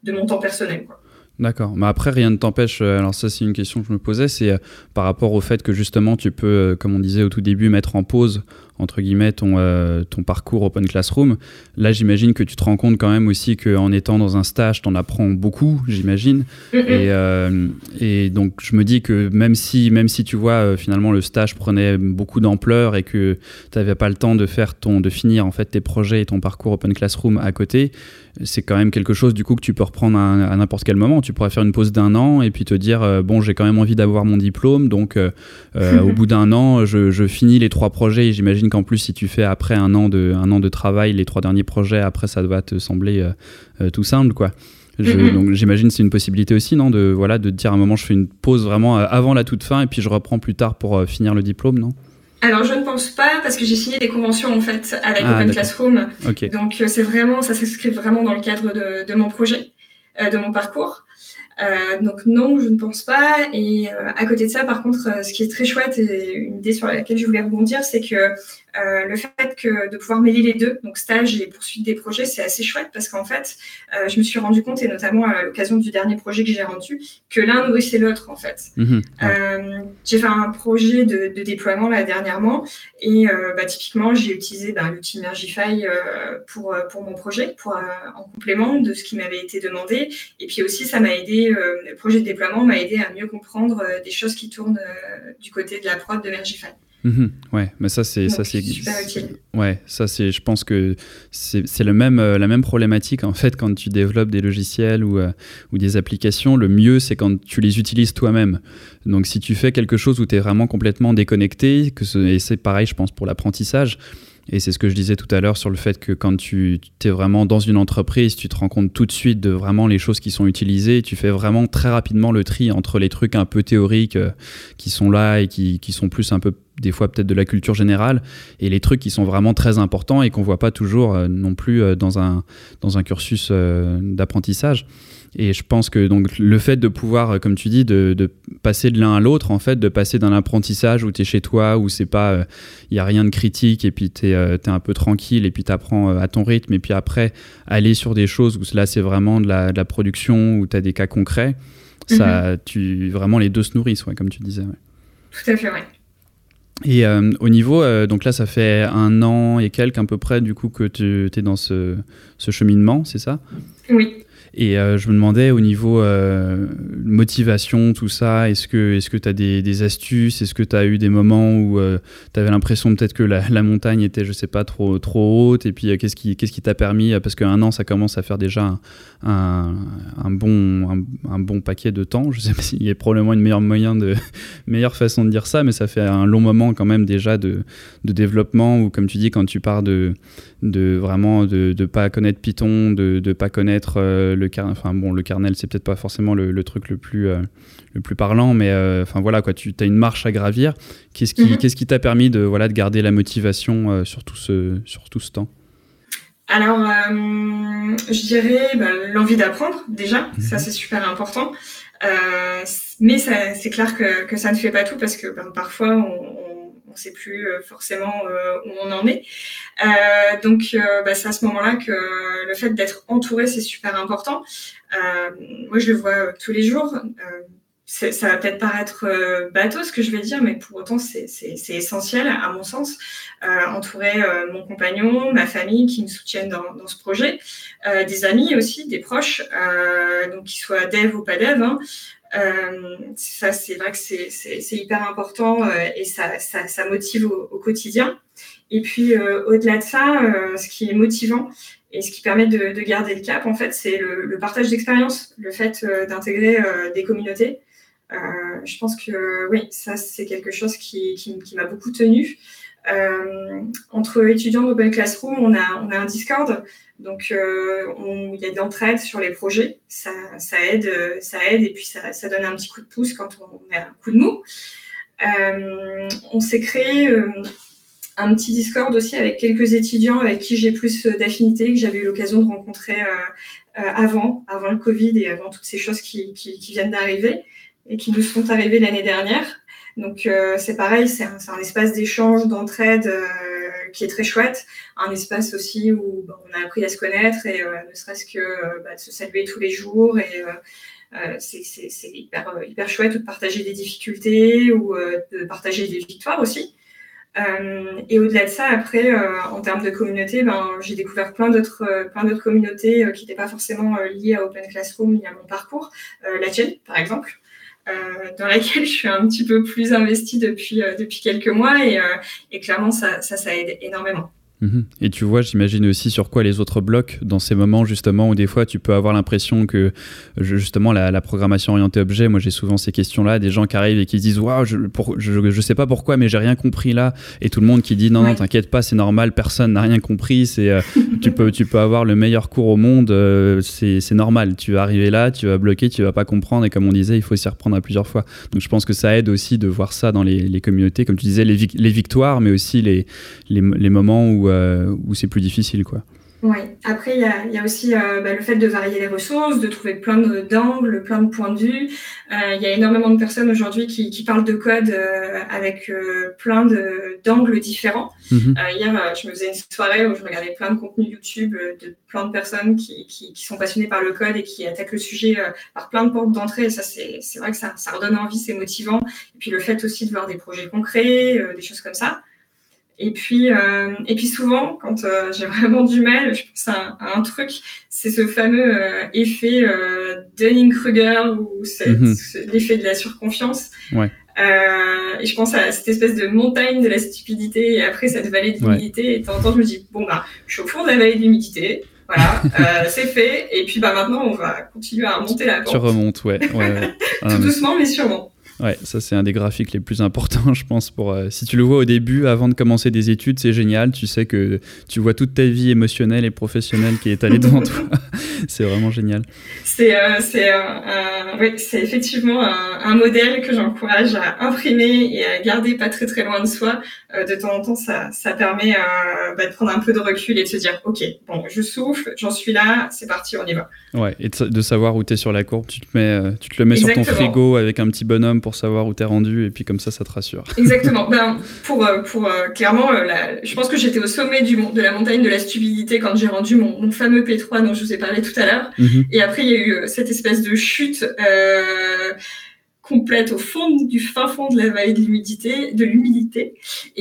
[0.02, 0.84] de, mon temps personnel.
[0.84, 1.00] Quoi.
[1.38, 1.74] D'accord.
[1.76, 2.80] Mais après, rien ne t'empêche.
[2.80, 4.28] Alors, ça, c'est une question que je me posais.
[4.28, 4.56] C'est
[4.94, 7.96] par rapport au fait que justement, tu peux, comme on disait au tout début, mettre
[7.96, 8.44] en pause
[8.78, 11.36] entre guillemets ton, euh, ton parcours Open Classroom.
[11.76, 14.82] Là, j'imagine que tu te rends compte quand même aussi qu'en étant dans un stage,
[14.82, 16.44] tu en apprends beaucoup, j'imagine.
[16.72, 17.68] et, euh,
[18.00, 21.20] et, donc, je me dis que même si, même si tu vois, euh, finalement, le
[21.20, 23.38] stage prenait beaucoup d'ampleur et que
[23.70, 26.26] tu n'avais pas le temps de faire ton, de finir en fait tes projets et
[26.26, 27.92] ton parcours Open Classroom à côté,
[28.42, 31.20] c'est quand même quelque chose du coup que tu peux reprendre à, n'importe quel moment.
[31.20, 33.78] Tu pourrais faire une pause d'un an et puis te dire bon, j'ai quand même
[33.78, 35.18] envie d'avoir mon diplôme, donc
[35.76, 38.32] au bout d'un an, je, je finis les trois projets.
[38.32, 41.24] J'imagine qu'en plus, si tu fais après un an, de, un an de travail, les
[41.24, 43.32] trois derniers projets, après, ça doit te sembler euh,
[43.80, 44.50] euh, tout simple, quoi.
[44.96, 48.06] Donc j'imagine c'est une possibilité aussi, non de, voilà, de dire à un moment, je
[48.06, 50.76] fais une pause vraiment euh, avant la toute fin et puis je reprends plus tard
[50.76, 51.94] pour finir le diplôme, non?
[52.46, 55.34] Alors je ne pense pas parce que j'ai signé des conventions en fait avec ah,
[55.34, 56.08] Open Classroom.
[56.52, 59.70] Donc c'est vraiment ça s'inscrit vraiment dans le cadre de, de mon projet,
[60.20, 61.04] de mon parcours.
[61.62, 63.48] Euh, donc non, je ne pense pas.
[63.52, 66.34] Et euh, à côté de ça, par contre, euh, ce qui est très chouette et
[66.34, 68.34] une idée sur laquelle je voulais rebondir, c'est que
[68.78, 72.24] euh, le fait que de pouvoir mêler les deux, donc stage et poursuite des projets,
[72.24, 73.56] c'est assez chouette parce qu'en fait,
[73.96, 76.62] euh, je me suis rendu compte, et notamment à l'occasion du dernier projet que j'ai
[76.62, 77.00] rendu,
[77.30, 78.72] que l'un nourrissait l'autre en fait.
[78.76, 82.66] Mhm, euh, j'ai fait un projet de, de, déploiement là dernièrement
[83.00, 87.76] et euh, bah, typiquement, j'ai utilisé bah, l'outil Mergify euh, pour, pour mon projet, pour,
[88.16, 90.08] en complément de ce qui m'avait été demandé.
[90.40, 93.84] Et puis aussi, ça m'a aidé, le projet de déploiement m'a aidé à mieux comprendre
[94.04, 94.80] des choses qui tournent
[95.40, 96.68] du côté de la prod de Mergify.
[97.04, 97.32] Mhm.
[97.52, 98.64] ouais, mais ça c'est ça c'est
[99.52, 100.96] ouais, ça c'est je pense que
[101.30, 105.18] c'est le même euh, la même problématique en fait quand tu développes des logiciels ou
[105.18, 105.30] euh,
[105.70, 108.60] ou des applications, le mieux c'est quand tu les utilises toi-même.
[109.04, 112.56] Donc si tu fais quelque chose où tu es vraiment complètement déconnecté, que et c'est
[112.56, 113.98] pareil je pense pour l'apprentissage,
[114.50, 116.80] et c'est ce que je disais tout à l'heure sur le fait que quand tu
[117.04, 119.98] es vraiment dans une entreprise, tu te rends compte tout de suite de vraiment les
[119.98, 121.02] choses qui sont utilisées.
[121.02, 124.30] Tu fais vraiment très rapidement le tri entre les trucs un peu théoriques euh,
[124.76, 127.44] qui sont là et qui, qui, sont plus un peu des fois peut-être de la
[127.44, 128.22] culture générale
[128.60, 131.54] et les trucs qui sont vraiment très importants et qu'on voit pas toujours euh, non
[131.54, 132.44] plus euh, dans un,
[132.80, 134.86] dans un cursus d'apprentissage.
[135.36, 138.30] Et je pense que donc le fait de pouvoir, euh, comme tu dis, de, de
[138.62, 141.40] passer de l'un à l'autre, en fait, de passer d'un apprentissage où tu es chez
[141.40, 142.44] toi, où c'est pas, il euh,
[142.92, 145.64] y a rien de critique, et puis tu es, euh, un peu tranquille, et puis
[145.64, 147.32] tu apprends à ton rythme, et puis après,
[147.66, 150.76] aller sur des choses où là, c'est vraiment de la, de la, production, où tu
[150.76, 151.56] as des cas concrets,
[152.06, 152.58] ça, mhm.
[152.64, 154.62] tu, vraiment les deux se nourrissent, ouais, comme tu disais.
[154.62, 155.84] Tout à fait, ouais.
[156.84, 160.54] Et au niveau, donc là, ça fait un an et quelques à peu près, du
[160.54, 161.96] coup, que tu es dans ce,
[162.36, 163.38] ce cheminement, c'est ça?
[163.90, 164.23] Oui.
[164.56, 166.68] Et euh, je me demandais au niveau euh,
[167.04, 170.42] motivation, tout ça, est-ce que tu as des, des astuces?
[170.42, 171.98] Est-ce que tu as eu des moments où euh,
[172.32, 175.66] tu avais l'impression peut-être que la, montagne était, je sais pas, trop, trop haute?
[175.66, 178.78] Et puis qu'est-ce qui t'a permis Parce qu'un an, ça commence à faire déjà
[179.24, 179.74] un,
[180.22, 182.30] un, bon, un, bon paquet de temps.
[182.30, 184.14] Je sais pas s'il y a probablement une meilleure, moyen de,
[184.68, 187.64] meilleure façon de dire ça, mais ça fait un long moment quand même déjà de,
[188.04, 190.14] de développement où, comme tu dis, quand tu pars de,
[190.64, 195.12] de vraiment de ne pas connaître Python, de ne pas connaître le kernel, enfin bon,
[195.12, 197.28] le kernel, c'est peut-être pas forcément le, truc le plus,
[197.92, 200.74] le plus parlant, mais enfin voilà, quoi, tu as une marche à gravir.
[201.12, 201.58] Qu'est-ce qui mhm.
[201.58, 205.20] qu'est-ce qui t'a permis de, voilà, de garder la motivation sur, tout ce, sur tout
[205.20, 205.48] ce temps?
[206.48, 210.42] Alors, je dirais bah, l'envie d'apprendre déjà, mhm.
[210.42, 211.52] ça c'est super important.
[212.04, 212.64] Euh,
[213.00, 216.43] mais c'est clair que, que, ça ne fait pas tout parce que ben, parfois on
[216.94, 219.22] ne sait plus euh, forcément euh, où on en est.
[219.84, 224.42] Euh, donc bah, c'est à ce moment-là que le fait d'être entouré c'est super important.
[225.68, 226.94] moi je le vois tous les jours
[227.86, 229.06] ça va peut-être paraître
[229.52, 231.28] bateau ce que je vais dire, mais pour autant c'est
[231.68, 232.96] essentiel à mon sens.
[233.42, 234.14] Entourer
[234.52, 237.38] mon compagnon, ma famille qui me soutiennent dans, ce projet,
[237.84, 239.42] des amis aussi, des proches,
[240.32, 241.62] donc qu'ils soient dev ou pas dev.
[241.62, 241.78] Hein.
[243.16, 245.60] Ça c'est vrai que c'est hyper important
[245.96, 248.18] et ça, motive au, quotidien.
[248.70, 250.20] Et puis au-delà de ça,
[250.56, 251.50] ce qui est motivant,
[251.94, 255.32] et ce qui permet de, de, garder le cap, en fait, c'est le, partage d'expérience,
[255.38, 257.60] le fait d'intégrer euh, des communautés.
[258.12, 262.36] Euh, je pense que oui, ça c'est quelque chose qui, m'a beaucoup tenu.
[262.92, 266.64] Euh, entre étudiants d'Open Classroom, on a, on a un Discord,
[266.98, 267.94] donc euh,
[268.34, 269.78] il y a de l'entraide sur les projets.
[269.88, 273.14] Ça, ça, aide, ça aide et puis ça, ça, donne un petit coup de pouce
[273.14, 274.42] quand on a un coup de mou.
[275.26, 277.30] Euh, on s'est créé euh,
[278.18, 282.04] un petit Discord aussi avec quelques étudiants avec qui j'ai plus d'affinité, que j'avais eu
[282.04, 282.96] l'occasion de rencontrer
[283.74, 287.42] avant, avant le Covid et avant toutes ces choses qui, qui, qui viennent d'arriver
[287.88, 289.63] et qui nous sont arrivés l'année dernière.
[289.96, 293.28] Donc euh, c'est pareil, c'est un, espace d'échange, d'entraide euh,
[293.92, 294.66] qui est très chouette,
[294.96, 298.26] un espace aussi où bon, on a appris à se connaître et euh, ne serait-ce
[298.26, 300.44] que bah, de se saluer tous les jours et
[301.38, 306.74] c'est hyper, hyper chouette de partager des difficultés ou de partager des victoires aussi.
[308.08, 312.24] et au-delà de ça, après, en termes de communauté, ben, j'ai découvert plein d'autres plein
[312.24, 315.92] d'autres communautés qui n'étaient pas forcément liées à Open Classroom ni à mon parcours.
[316.24, 317.40] la tienne, par exemple.
[317.86, 321.84] Euh, dans laquelle je suis un petit peu plus investie depuis, euh, depuis quelques mois
[321.84, 322.16] et, euh,
[322.50, 324.30] et clairement ça, ça, ça aide énormément.
[324.60, 324.84] Mhm.
[325.00, 328.34] Et tu vois, j'imagine aussi sur quoi les autres bloquent dans ces moments justement où
[328.34, 329.92] des fois tu peux avoir l'impression que
[330.38, 333.98] justement la, la, programmation orientée objet, moi j'ai souvent ces questions-là, des gens qui arrivent
[333.98, 334.76] et qui disent waouh, je,
[335.18, 337.96] je, je, sais pas pourquoi, mais j'ai rien compris là, et tout le monde qui
[337.96, 340.80] dit non non t'inquiète pas, c'est normal, personne n'a rien compris, c'est euh,
[341.20, 344.82] tu peux tu peux avoir le meilleur cours au monde, euh, c'est normal, tu vas
[344.82, 347.34] arriver là, tu vas bloquer, tu vas pas comprendre, et comme on disait, il faut
[347.34, 348.24] s'y reprendre à plusieurs fois.
[348.52, 351.16] Donc je pense que ça aide aussi de voir ça dans les, les communautés, comme
[351.16, 353.06] tu disais, les, les victoires, mais aussi les,
[353.48, 356.04] les, les moments où euh, où c'est plus difficile, quoi.
[356.44, 359.06] Oui, après, il y a, y a, aussi euh, bah, le fait de varier les
[359.06, 361.88] ressources, de trouver plein d'angles, plein de points de vue.
[362.30, 365.90] Euh, il y a énormément de personnes aujourd'hui qui, qui, parlent de code euh, avec
[366.36, 366.66] plein
[367.24, 368.10] d'angles différents.
[368.30, 368.56] Mhm.
[368.76, 372.26] hier, je me faisais une soirée où je regardais plein de contenus YouTube de plein
[372.26, 375.38] de personnes qui, qui, qui, sont passionnées par le code et qui attaquent le sujet
[375.72, 376.68] par plein de portes d'entrée.
[376.68, 379.00] Ça, c'est vrai que ça, ça redonne envie, c'est motivant.
[379.34, 382.20] Et puis le fait aussi de voir des projets concrets, des choses comme ça.
[382.98, 386.96] Et puis, euh, et puis souvent, quand euh, j'ai vraiment du mal, je pense à,
[387.16, 387.50] un, truc,
[387.88, 392.14] c'est ce fameux euh, effet euh, Dunning-Kruger ou mhm.
[392.52, 393.70] l'effet de la surconfiance.
[393.92, 394.10] Ouais.
[394.36, 398.28] Euh, et je pense à cette espèce de montagne de la stupidité et après cette
[398.28, 399.02] vallée de l'humidité.
[399.02, 399.14] Ouais.
[399.14, 400.88] Et de temps en temps, je me dis, bon, bah, je suis au fond de
[400.88, 401.84] la vallée de l'humidité.
[402.08, 402.42] Voilà,
[402.88, 403.48] c'est fait.
[403.52, 405.72] Et puis, bah, maintenant, on va continuer à remonter la pente.
[405.72, 406.38] Tu remontes, ouais.
[406.52, 408.33] ouais, Tout doucement, mais sûrement.
[408.60, 410.90] Ouais, ça c'est un des graphiques les plus importants, je pense.
[410.90, 413.90] Pour euh, si tu le vois au début, avant de commencer des études, c'est génial.
[413.90, 417.60] Tu sais que tu vois toute ta vie émotionnelle et professionnelle qui est allée devant
[417.62, 417.84] toi.
[418.48, 419.22] c'est vraiment génial.
[419.64, 420.50] C'est euh, c'est
[421.40, 426.06] oui, c'est effectivement un, un, modèle que j'encourage à imprimer et à garder pas très
[426.06, 426.80] très loin de soi.
[427.14, 429.98] Euh, de temps en temps, ça ça permet euh, bah, de prendre un peu de
[429.98, 433.46] recul et de se dire, ok, bon, je souffle, j'en suis là, c'est parti, on
[433.46, 433.68] y va.
[433.94, 435.66] Ouais, et de, de savoir où tu es sur la courbe.
[435.66, 437.04] Tu te mets, euh, tu te le mets Exactement.
[437.04, 439.80] sur ton frigo avec un petit bonhomme pour savoir où t'es rendu et puis comme
[439.80, 440.44] ça, ça te rassure.
[440.58, 441.08] Exactement.
[441.08, 444.56] ben, pour, euh, pour euh, clairement, euh, la, je pense que j'étais au sommet du,
[444.56, 447.82] de la montagne de la stupidité quand j'ai rendu mon, mon, fameux P3 dont je
[447.82, 448.70] vous ai parlé tout à l'heure.
[448.76, 449.04] Mm -hmm.
[449.12, 451.00] Et après, il y a eu cette espèce de chute
[452.82, 456.42] complète au fond du fin fond de la vallée de l'humidité, de l'humidité.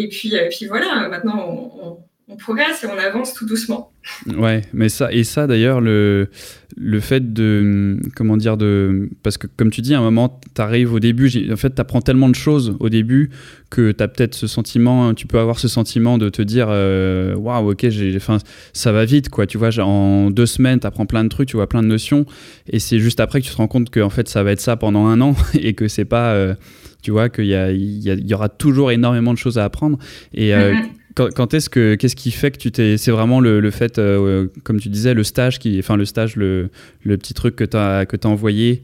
[0.02, 1.92] Et puis, puis voilà, maintenant, on, on
[2.30, 3.92] on progresse et on avance tout doucement.
[4.38, 6.30] Ouais, mais ça et ça d'ailleurs le
[6.76, 10.62] le fait de comment dire de parce que comme tu dis à un moment tu
[10.62, 13.30] arrives au début en fait tu apprends tellement de choses au début
[13.70, 17.36] que tu as peut-être ce sentiment tu peux avoir ce sentiment de te dire euh,
[17.36, 18.38] waouh ok j'ai enfin
[18.74, 21.58] ça va vite quoi tu vois en deux semaines tu apprends plein de trucs tu
[21.58, 22.26] vois plein de notions
[22.68, 24.62] et c'est juste après que tu te rends compte que en fait ça va être
[24.62, 26.56] ça pendant un an et que c'est pas euh,
[27.02, 29.98] tu vois qu'il y, y, aura toujours énormément de choses à apprendre
[30.34, 30.88] et mm-hmm.
[31.16, 34.80] Quand, est-ce que qu'est-ce qui fait que tu t'es c'est vraiment le, fait euh, comme
[34.80, 36.70] tu disais le stage qui enfin le stage le,
[37.04, 38.82] le petit truc que tu as que as envoyé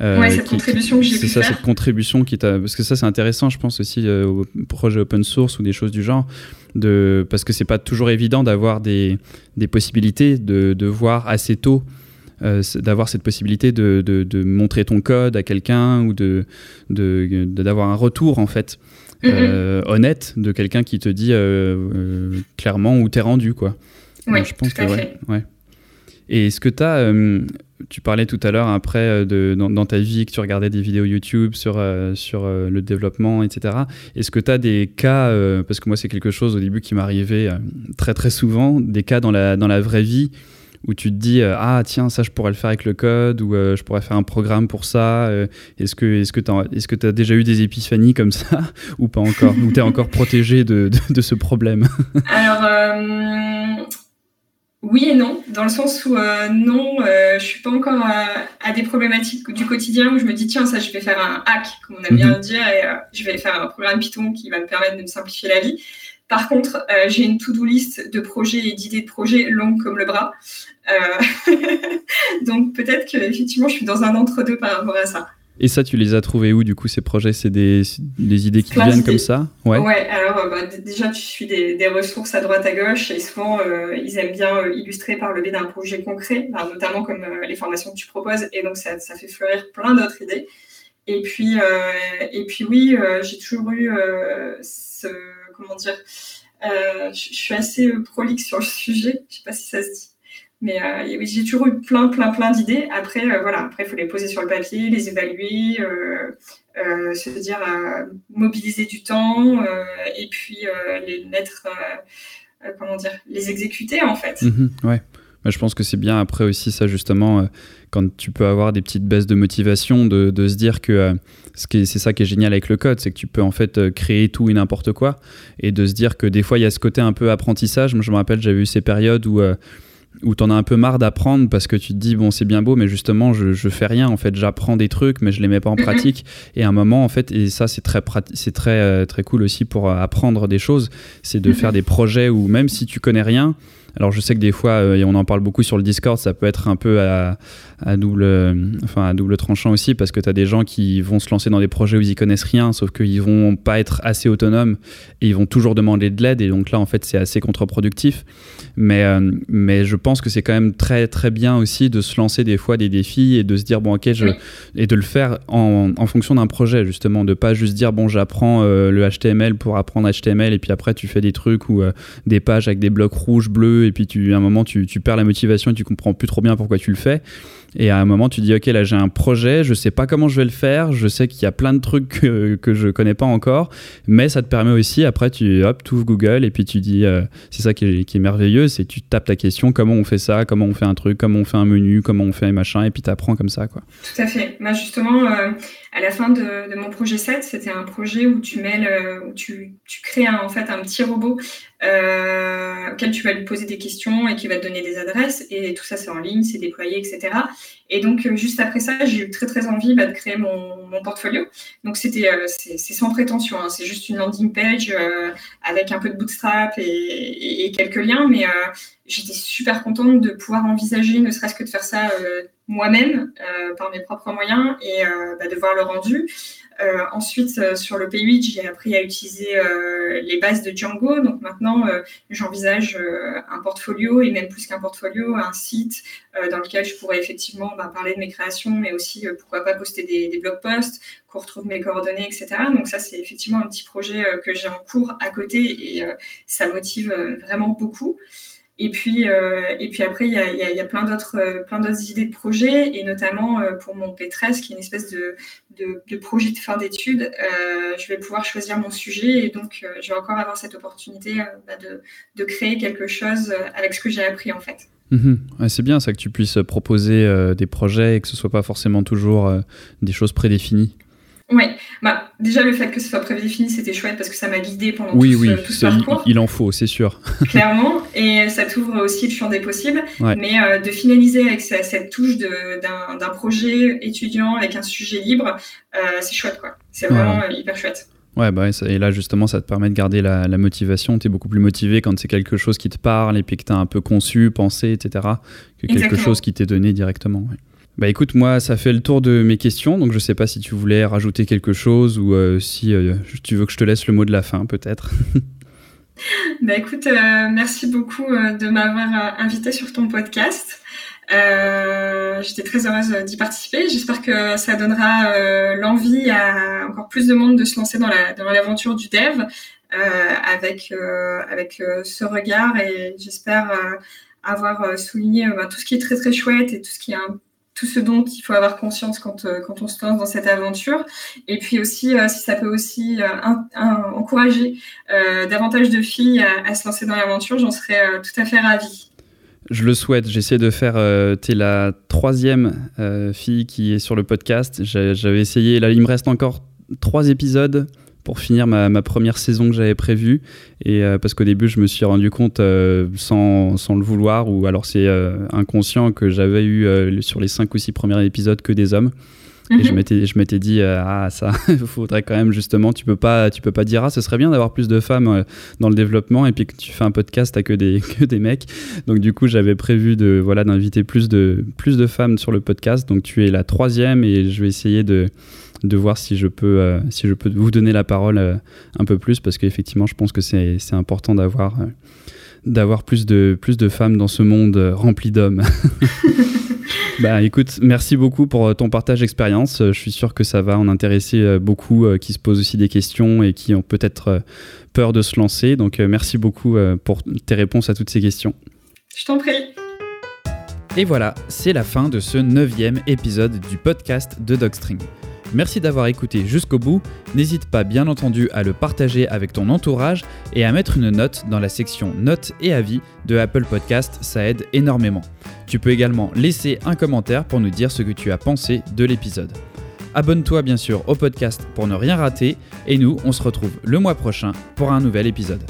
[0.00, 2.58] euh, ouais, cette contribution que j'ai C'est ça, cette contribution qui t'a.
[2.58, 5.72] Parce que ça, c'est intéressant, je pense aussi euh, au projet open source ou des
[5.72, 6.26] choses du genre,
[6.76, 7.26] de...
[7.28, 9.18] parce que c'est pas toujours évident d'avoir des,
[9.56, 11.82] des possibilités, de, de voir assez tôt
[12.76, 16.46] d'avoir cette possibilité de, de, de, montrer ton code à quelqu'un ou de
[16.88, 18.78] d'avoir un retour en fait.
[19.24, 23.76] Euh, honnête de quelqu'un qui te dit euh, euh, clairement où t'es rendu, quoi.
[24.26, 25.44] Oui, je pense que ouais,
[26.28, 27.12] Et est-ce que tu as,
[27.88, 31.04] tu parlais tout à l'heure après de, dans, ta vie que tu regardais des vidéos
[31.04, 31.82] YouTube sur,
[32.14, 33.74] sur le développement, etc.
[34.14, 35.30] Est-ce que tu as des cas,
[35.62, 37.48] parce que moi c'est quelque chose au début qui m'arrivait
[37.96, 40.30] très très souvent, des cas dans la, dans la vraie vie
[40.86, 43.42] où tu te dis euh, ah tiens ça je pourrais le faire avec le code
[43.42, 45.46] ou euh, je pourrais faire un programme pour ça euh,
[45.78, 48.60] est-ce que est-ce que tu est-ce que as déjà eu des épiphanies comme ça
[48.98, 51.86] ou pas encore ou tu es encore protégé de, de, ce problème
[52.28, 52.62] alors
[54.82, 56.16] oui et non dans le sens où
[56.50, 58.02] non je suis pas encore
[58.60, 61.42] à, des problématiques du quotidien où je me dis tiens ça je vais faire un
[61.44, 62.34] hack comme on aime bien mhm.
[62.34, 65.06] le dire et je vais faire un programme Python qui va me permettre de me
[65.06, 65.82] simplifier la vie
[66.30, 70.06] par contre, j'ai une to-do list de projets et d'idées de projets longues comme le
[70.06, 70.32] bras.
[70.90, 71.52] Euh,
[72.46, 75.28] donc peut-être qu'effectivement, je suis dans un entre-deux par rapport à ça.
[75.62, 77.34] Et ça, tu les as trouvés où, du coup, ces projets?
[77.34, 77.82] C'est des,
[78.18, 79.46] idées qui viennent comme ça?
[79.66, 83.20] Ouais, ouais alors euh, bah, déjà, tu suis des, ressources à droite, à gauche, et
[83.20, 87.26] souvent, euh, ils aiment bien illustrer par le biais d'un projet concret, bah, notamment comme
[87.46, 90.46] les formations que tu proposes, et donc ça, ça fait fleurir plein d'autres idées.
[91.06, 91.58] Et puis,
[92.32, 93.90] et puis oui, j'ai toujours eu
[94.62, 95.08] ce,
[95.60, 95.98] comment dire,
[96.62, 100.10] je suis assez prolixe sur le sujet, je sais pas si ça se dit.
[100.62, 102.86] Mais euh, j'ai toujours eu plein, plein, plein d'idées.
[102.92, 107.30] Après, euh, voilà, après, il faut les poser sur le papier, les évaluer, euh, se
[107.30, 107.60] dire
[108.28, 109.64] mobiliser du temps
[110.16, 110.66] et puis
[111.06, 111.66] les mettre,
[112.78, 114.42] comment dire, les exécuter en fait.
[114.42, 115.02] Mhm, ouais.
[115.46, 117.48] Je pense que c'est bien après aussi ça justement
[117.90, 121.14] quand tu peux avoir des petites baisses de motivation de, de se dire que
[121.54, 124.28] c'est ça qui est génial avec le code, c'est que tu peux en fait créer
[124.28, 125.18] tout et n'importe quoi
[125.58, 127.94] et de se dire que des fois il y a ce côté un peu apprentissage.
[127.94, 129.40] Moi je me rappelle j'avais eu ces périodes où
[130.22, 132.62] où t'en as un peu marre d'apprendre parce que tu te dis bon c'est bien
[132.62, 134.08] beau mais justement je, je fais rien.
[134.08, 136.24] En fait j'apprends des trucs mais je les mets pas en pratique.
[136.56, 138.02] Et à un moment en fait et ça c'est très
[138.34, 140.90] c'est très euh, très cool aussi pour euh, apprendre des choses.
[141.22, 143.54] C'est de faire des projets où même si tu connais rien
[143.96, 146.18] alors je sais que des fois, euh, et on en parle beaucoup sur le Discord,
[146.18, 147.36] ça peut être un peu à,
[147.96, 148.24] double,
[148.84, 151.50] enfin à double tranchant aussi, parce que tu as des gens qui vont se lancer
[151.50, 154.76] dans des projets où ils y connaissent rien, sauf qu'ils vont pas être assez autonomes
[155.20, 156.40] et ils vont toujours demander de l'aide.
[156.40, 158.24] Et donc là, en fait, c'est assez contre-productif.
[158.76, 162.18] Mais, euh, mais je pense que c'est quand même très très bien aussi de se
[162.20, 164.26] lancer des fois des défis et de se dire bon ok je
[164.76, 168.08] et de le faire en, en fonction d'un projet justement, de pas juste dire bon
[168.08, 171.82] j'apprends euh, le HTML pour apprendre HTML et puis après tu fais des trucs ou
[172.26, 175.00] des pages avec des blocs rouges, bleus et puis tu, à un moment tu, tu,
[175.00, 177.22] perds la motivation et tu comprends plus trop bien pourquoi tu le fais.
[177.76, 180.28] Et à un moment tu dis ok là j'ai un projet, je sais pas comment
[180.28, 182.88] je vais le faire, je sais qu'il y a plein de trucs que, que je
[182.88, 183.70] connais pas encore,
[184.08, 187.22] mais ça te permet aussi après tu hop ouvres Google et puis tu dis euh,
[187.50, 190.64] c'est ça qui est, merveilleux, c'est tu tapes ta question comment on fait ça, comment
[190.64, 192.90] on fait un truc, comment on fait un menu, comment on fait un machin et
[192.90, 193.82] puis tu apprends comme ça quoi.
[194.02, 194.56] Tout à fait.
[194.58, 195.50] Moi justement euh,
[195.92, 198.88] à la fin de, mon projet 7, c'était un projet où tu mets
[199.26, 201.38] où tu, tu crées en fait un petit robot
[201.82, 205.46] euh, auquel tu vas lui poser des questions et qui va te donner des adresses.
[205.50, 207.30] Et tout ça, c'est en ligne, c'est déployé, etc.
[207.88, 210.86] Et donc, euh, juste après ça, j'ai eu très, très envie bah, de créer mon,
[210.86, 211.46] mon, portfolio.
[211.82, 213.58] Donc, c'était euh, c'est sans prétention.
[213.60, 213.68] Hein.
[213.68, 218.28] C'est juste une landing page euh, avec un peu de bootstrap et, et, quelques liens.
[218.28, 218.44] Mais
[219.06, 222.10] j'étais super contente de pouvoir envisager, ne serait-ce que de faire ça
[222.68, 223.32] moi-même,
[223.76, 225.02] par mes propres moyens et
[225.38, 226.28] bah, de voir le rendu.
[226.82, 231.20] Euh, ensuite, euh, sur le P8, j'ai appris à utiliser euh, les bases de Django.
[231.20, 231.86] Donc maintenant,
[232.30, 232.98] j'envisage
[233.48, 236.02] un portfolio et même plus qu'un portfolio, un site
[236.50, 240.04] dans lequel je pourrais effectivement bah, parler de mes créations, mais aussi pourquoi pas poster
[240.04, 242.46] des, des blog posts, qu'on retrouve mes coordonnées, etc.
[242.74, 246.04] Donc ça, c'est effectivement un petit projet que j'ai en cours à côté et
[246.46, 247.12] ça motive
[247.42, 248.18] vraiment beaucoup.
[248.82, 252.96] Et puis, euh, et puis après, il y a, euh, plein d'autres idées de projets,
[252.96, 255.36] et notamment euh, pour mon P13, qui est une espèce de,
[255.78, 257.30] de, projet de fin d'études,
[257.98, 261.76] je vais pouvoir choisir mon sujet, et donc je vais encore avoir cette opportunité bah,
[261.76, 262.00] de,
[262.36, 264.88] de, créer quelque chose avec ce que j'ai appris en fait.
[265.10, 265.40] Mhm.
[265.68, 269.02] c'est bien ça que tu puisses proposer des projets et que ce soit pas forcément
[269.02, 269.52] toujours
[270.00, 270.96] des choses prédéfinies.
[271.50, 271.64] Oui,
[272.02, 274.92] bah, déjà le fait que ce soit prédéfini, c'était chouette parce que ça m'a guidé
[274.92, 276.22] pendant oui, tout, oui, ce, tout ce parcours.
[276.26, 277.20] Il, il en faut, c'est sûr.
[277.48, 280.04] Clairement, et ça t'ouvre aussi le champ des possibles.
[280.20, 285.56] Mais euh, de finaliser avec cette touche d'un projet étudiant avec un sujet libre,
[286.20, 286.76] c'est chouette quoi.
[286.92, 288.08] C'est vraiment hyper chouette.
[288.36, 291.18] Ouais, bah et là justement, ça te permet de garder la, motivation.
[291.18, 293.64] Tu es beaucoup plus motivé quand c'est quelque chose qui te parle et puis que
[293.64, 295.26] tu as un peu conçu, pensé, etc.,
[295.78, 297.46] que quelque chose qui t'est donné directement.
[297.98, 300.60] Bah écoute, moi, ça fait le tour de mes questions, donc je sais pas si
[300.60, 304.06] tu voulais rajouter quelque chose ou euh, si euh, tu veux que je te laisse
[304.06, 305.10] le mot de la fin, peut-être.
[306.62, 310.80] bah écoute, euh, merci beaucoup de m'avoir invité sur ton podcast.
[311.30, 313.88] J'étais très heureuse d'y participer.
[313.88, 318.32] J'espère que ça donnera l'envie à encore plus de monde de se lancer dans la
[318.32, 319.44] dans l'aventure du dev
[319.92, 320.92] avec
[321.50, 323.70] avec ce regard et j'espère
[324.42, 327.16] avoir souligné bah, tout ce qui est très très chouette et tout ce qui est
[327.80, 331.02] tout ce dont il faut avoir conscience quand, quand on se lance dans cette aventure.
[331.48, 333.18] Et puis aussi, si ça peut aussi
[333.74, 334.76] encourager
[335.48, 339.10] davantage de filles à, se lancer dans l'aventure, j'en serais tout à fait ravie.
[339.70, 340.28] Je le souhaite.
[340.28, 340.94] J'essaie de faire.
[340.96, 344.82] Euh, tu es la troisième euh, fille qui est sur le podcast.
[344.82, 345.78] J'avais essayé.
[345.78, 346.64] Là, il me reste encore
[347.00, 347.86] trois épisodes
[348.24, 350.42] pour finir ma, première saison que j'avais prévue.
[350.84, 352.60] Et euh, parce qu'au début, je me suis rendu compte
[353.16, 355.08] sans, sans, le vouloir, ou alors c'est
[355.52, 359.10] inconscient, que j'avais eu sur les cinq ou six premiers épisodes que des hommes.
[359.70, 359.96] Et je mhm.
[359.96, 363.50] m'étais, je m'étais dit, euh, ah, ça, il faudrait quand même, justement, tu peux pas,
[363.50, 365.42] tu peux pas dire, ah, ce serait bien d'avoir plus de femmes euh,
[365.78, 368.40] dans le développement, et puis que tu fais un podcast, t'as que des, que des
[368.40, 368.66] mecs.
[369.06, 372.60] Donc, du coup, j'avais prévu de, voilà, d'inviter plus de, plus de femmes sur le
[372.60, 373.08] podcast.
[373.08, 375.28] Donc, tu es la troisième, et je vais essayer de,
[375.82, 378.60] de voir si je peux, euh, si je peux vous donner la parole
[378.98, 381.76] un peu plus, parce qu'effectivement, je pense que c'est, c'est important d'avoir,
[382.66, 385.62] d'avoir plus de, plus de femmes dans ce monde rempli d'hommes.
[387.20, 389.82] Bah écoute, merci beaucoup pour euh, ton partage d'expérience.
[389.82, 392.78] Euh, je suis sûr que ça va en intéresser euh, beaucoup qui se posent aussi
[392.78, 394.42] des questions et qui ont peut-être
[394.94, 395.76] peur de se lancer.
[395.76, 398.54] Donc merci beaucoup pour tes réponses à toutes ces questions.
[399.14, 399.50] Je t'en prie.
[400.96, 404.98] Et voilà, c'est la fin de ce neuvième épisode du podcast de Dogstring.
[405.52, 407.02] Merci d'avoir écouté jusqu'au bout.
[407.34, 411.44] N'hésite pas bien entendu à le partager avec ton entourage et à mettre une note
[411.50, 415.22] dans la section notes et avis de Apple Podcast, ça aide énormément.
[415.66, 419.04] Tu peux également laisser un commentaire pour nous dire ce que tu as pensé de
[419.04, 419.52] l'épisode.
[420.14, 423.98] Abonne-toi bien sûr au podcast pour ne rien rater et nous on se retrouve le
[423.98, 425.62] mois prochain pour un nouvel épisode.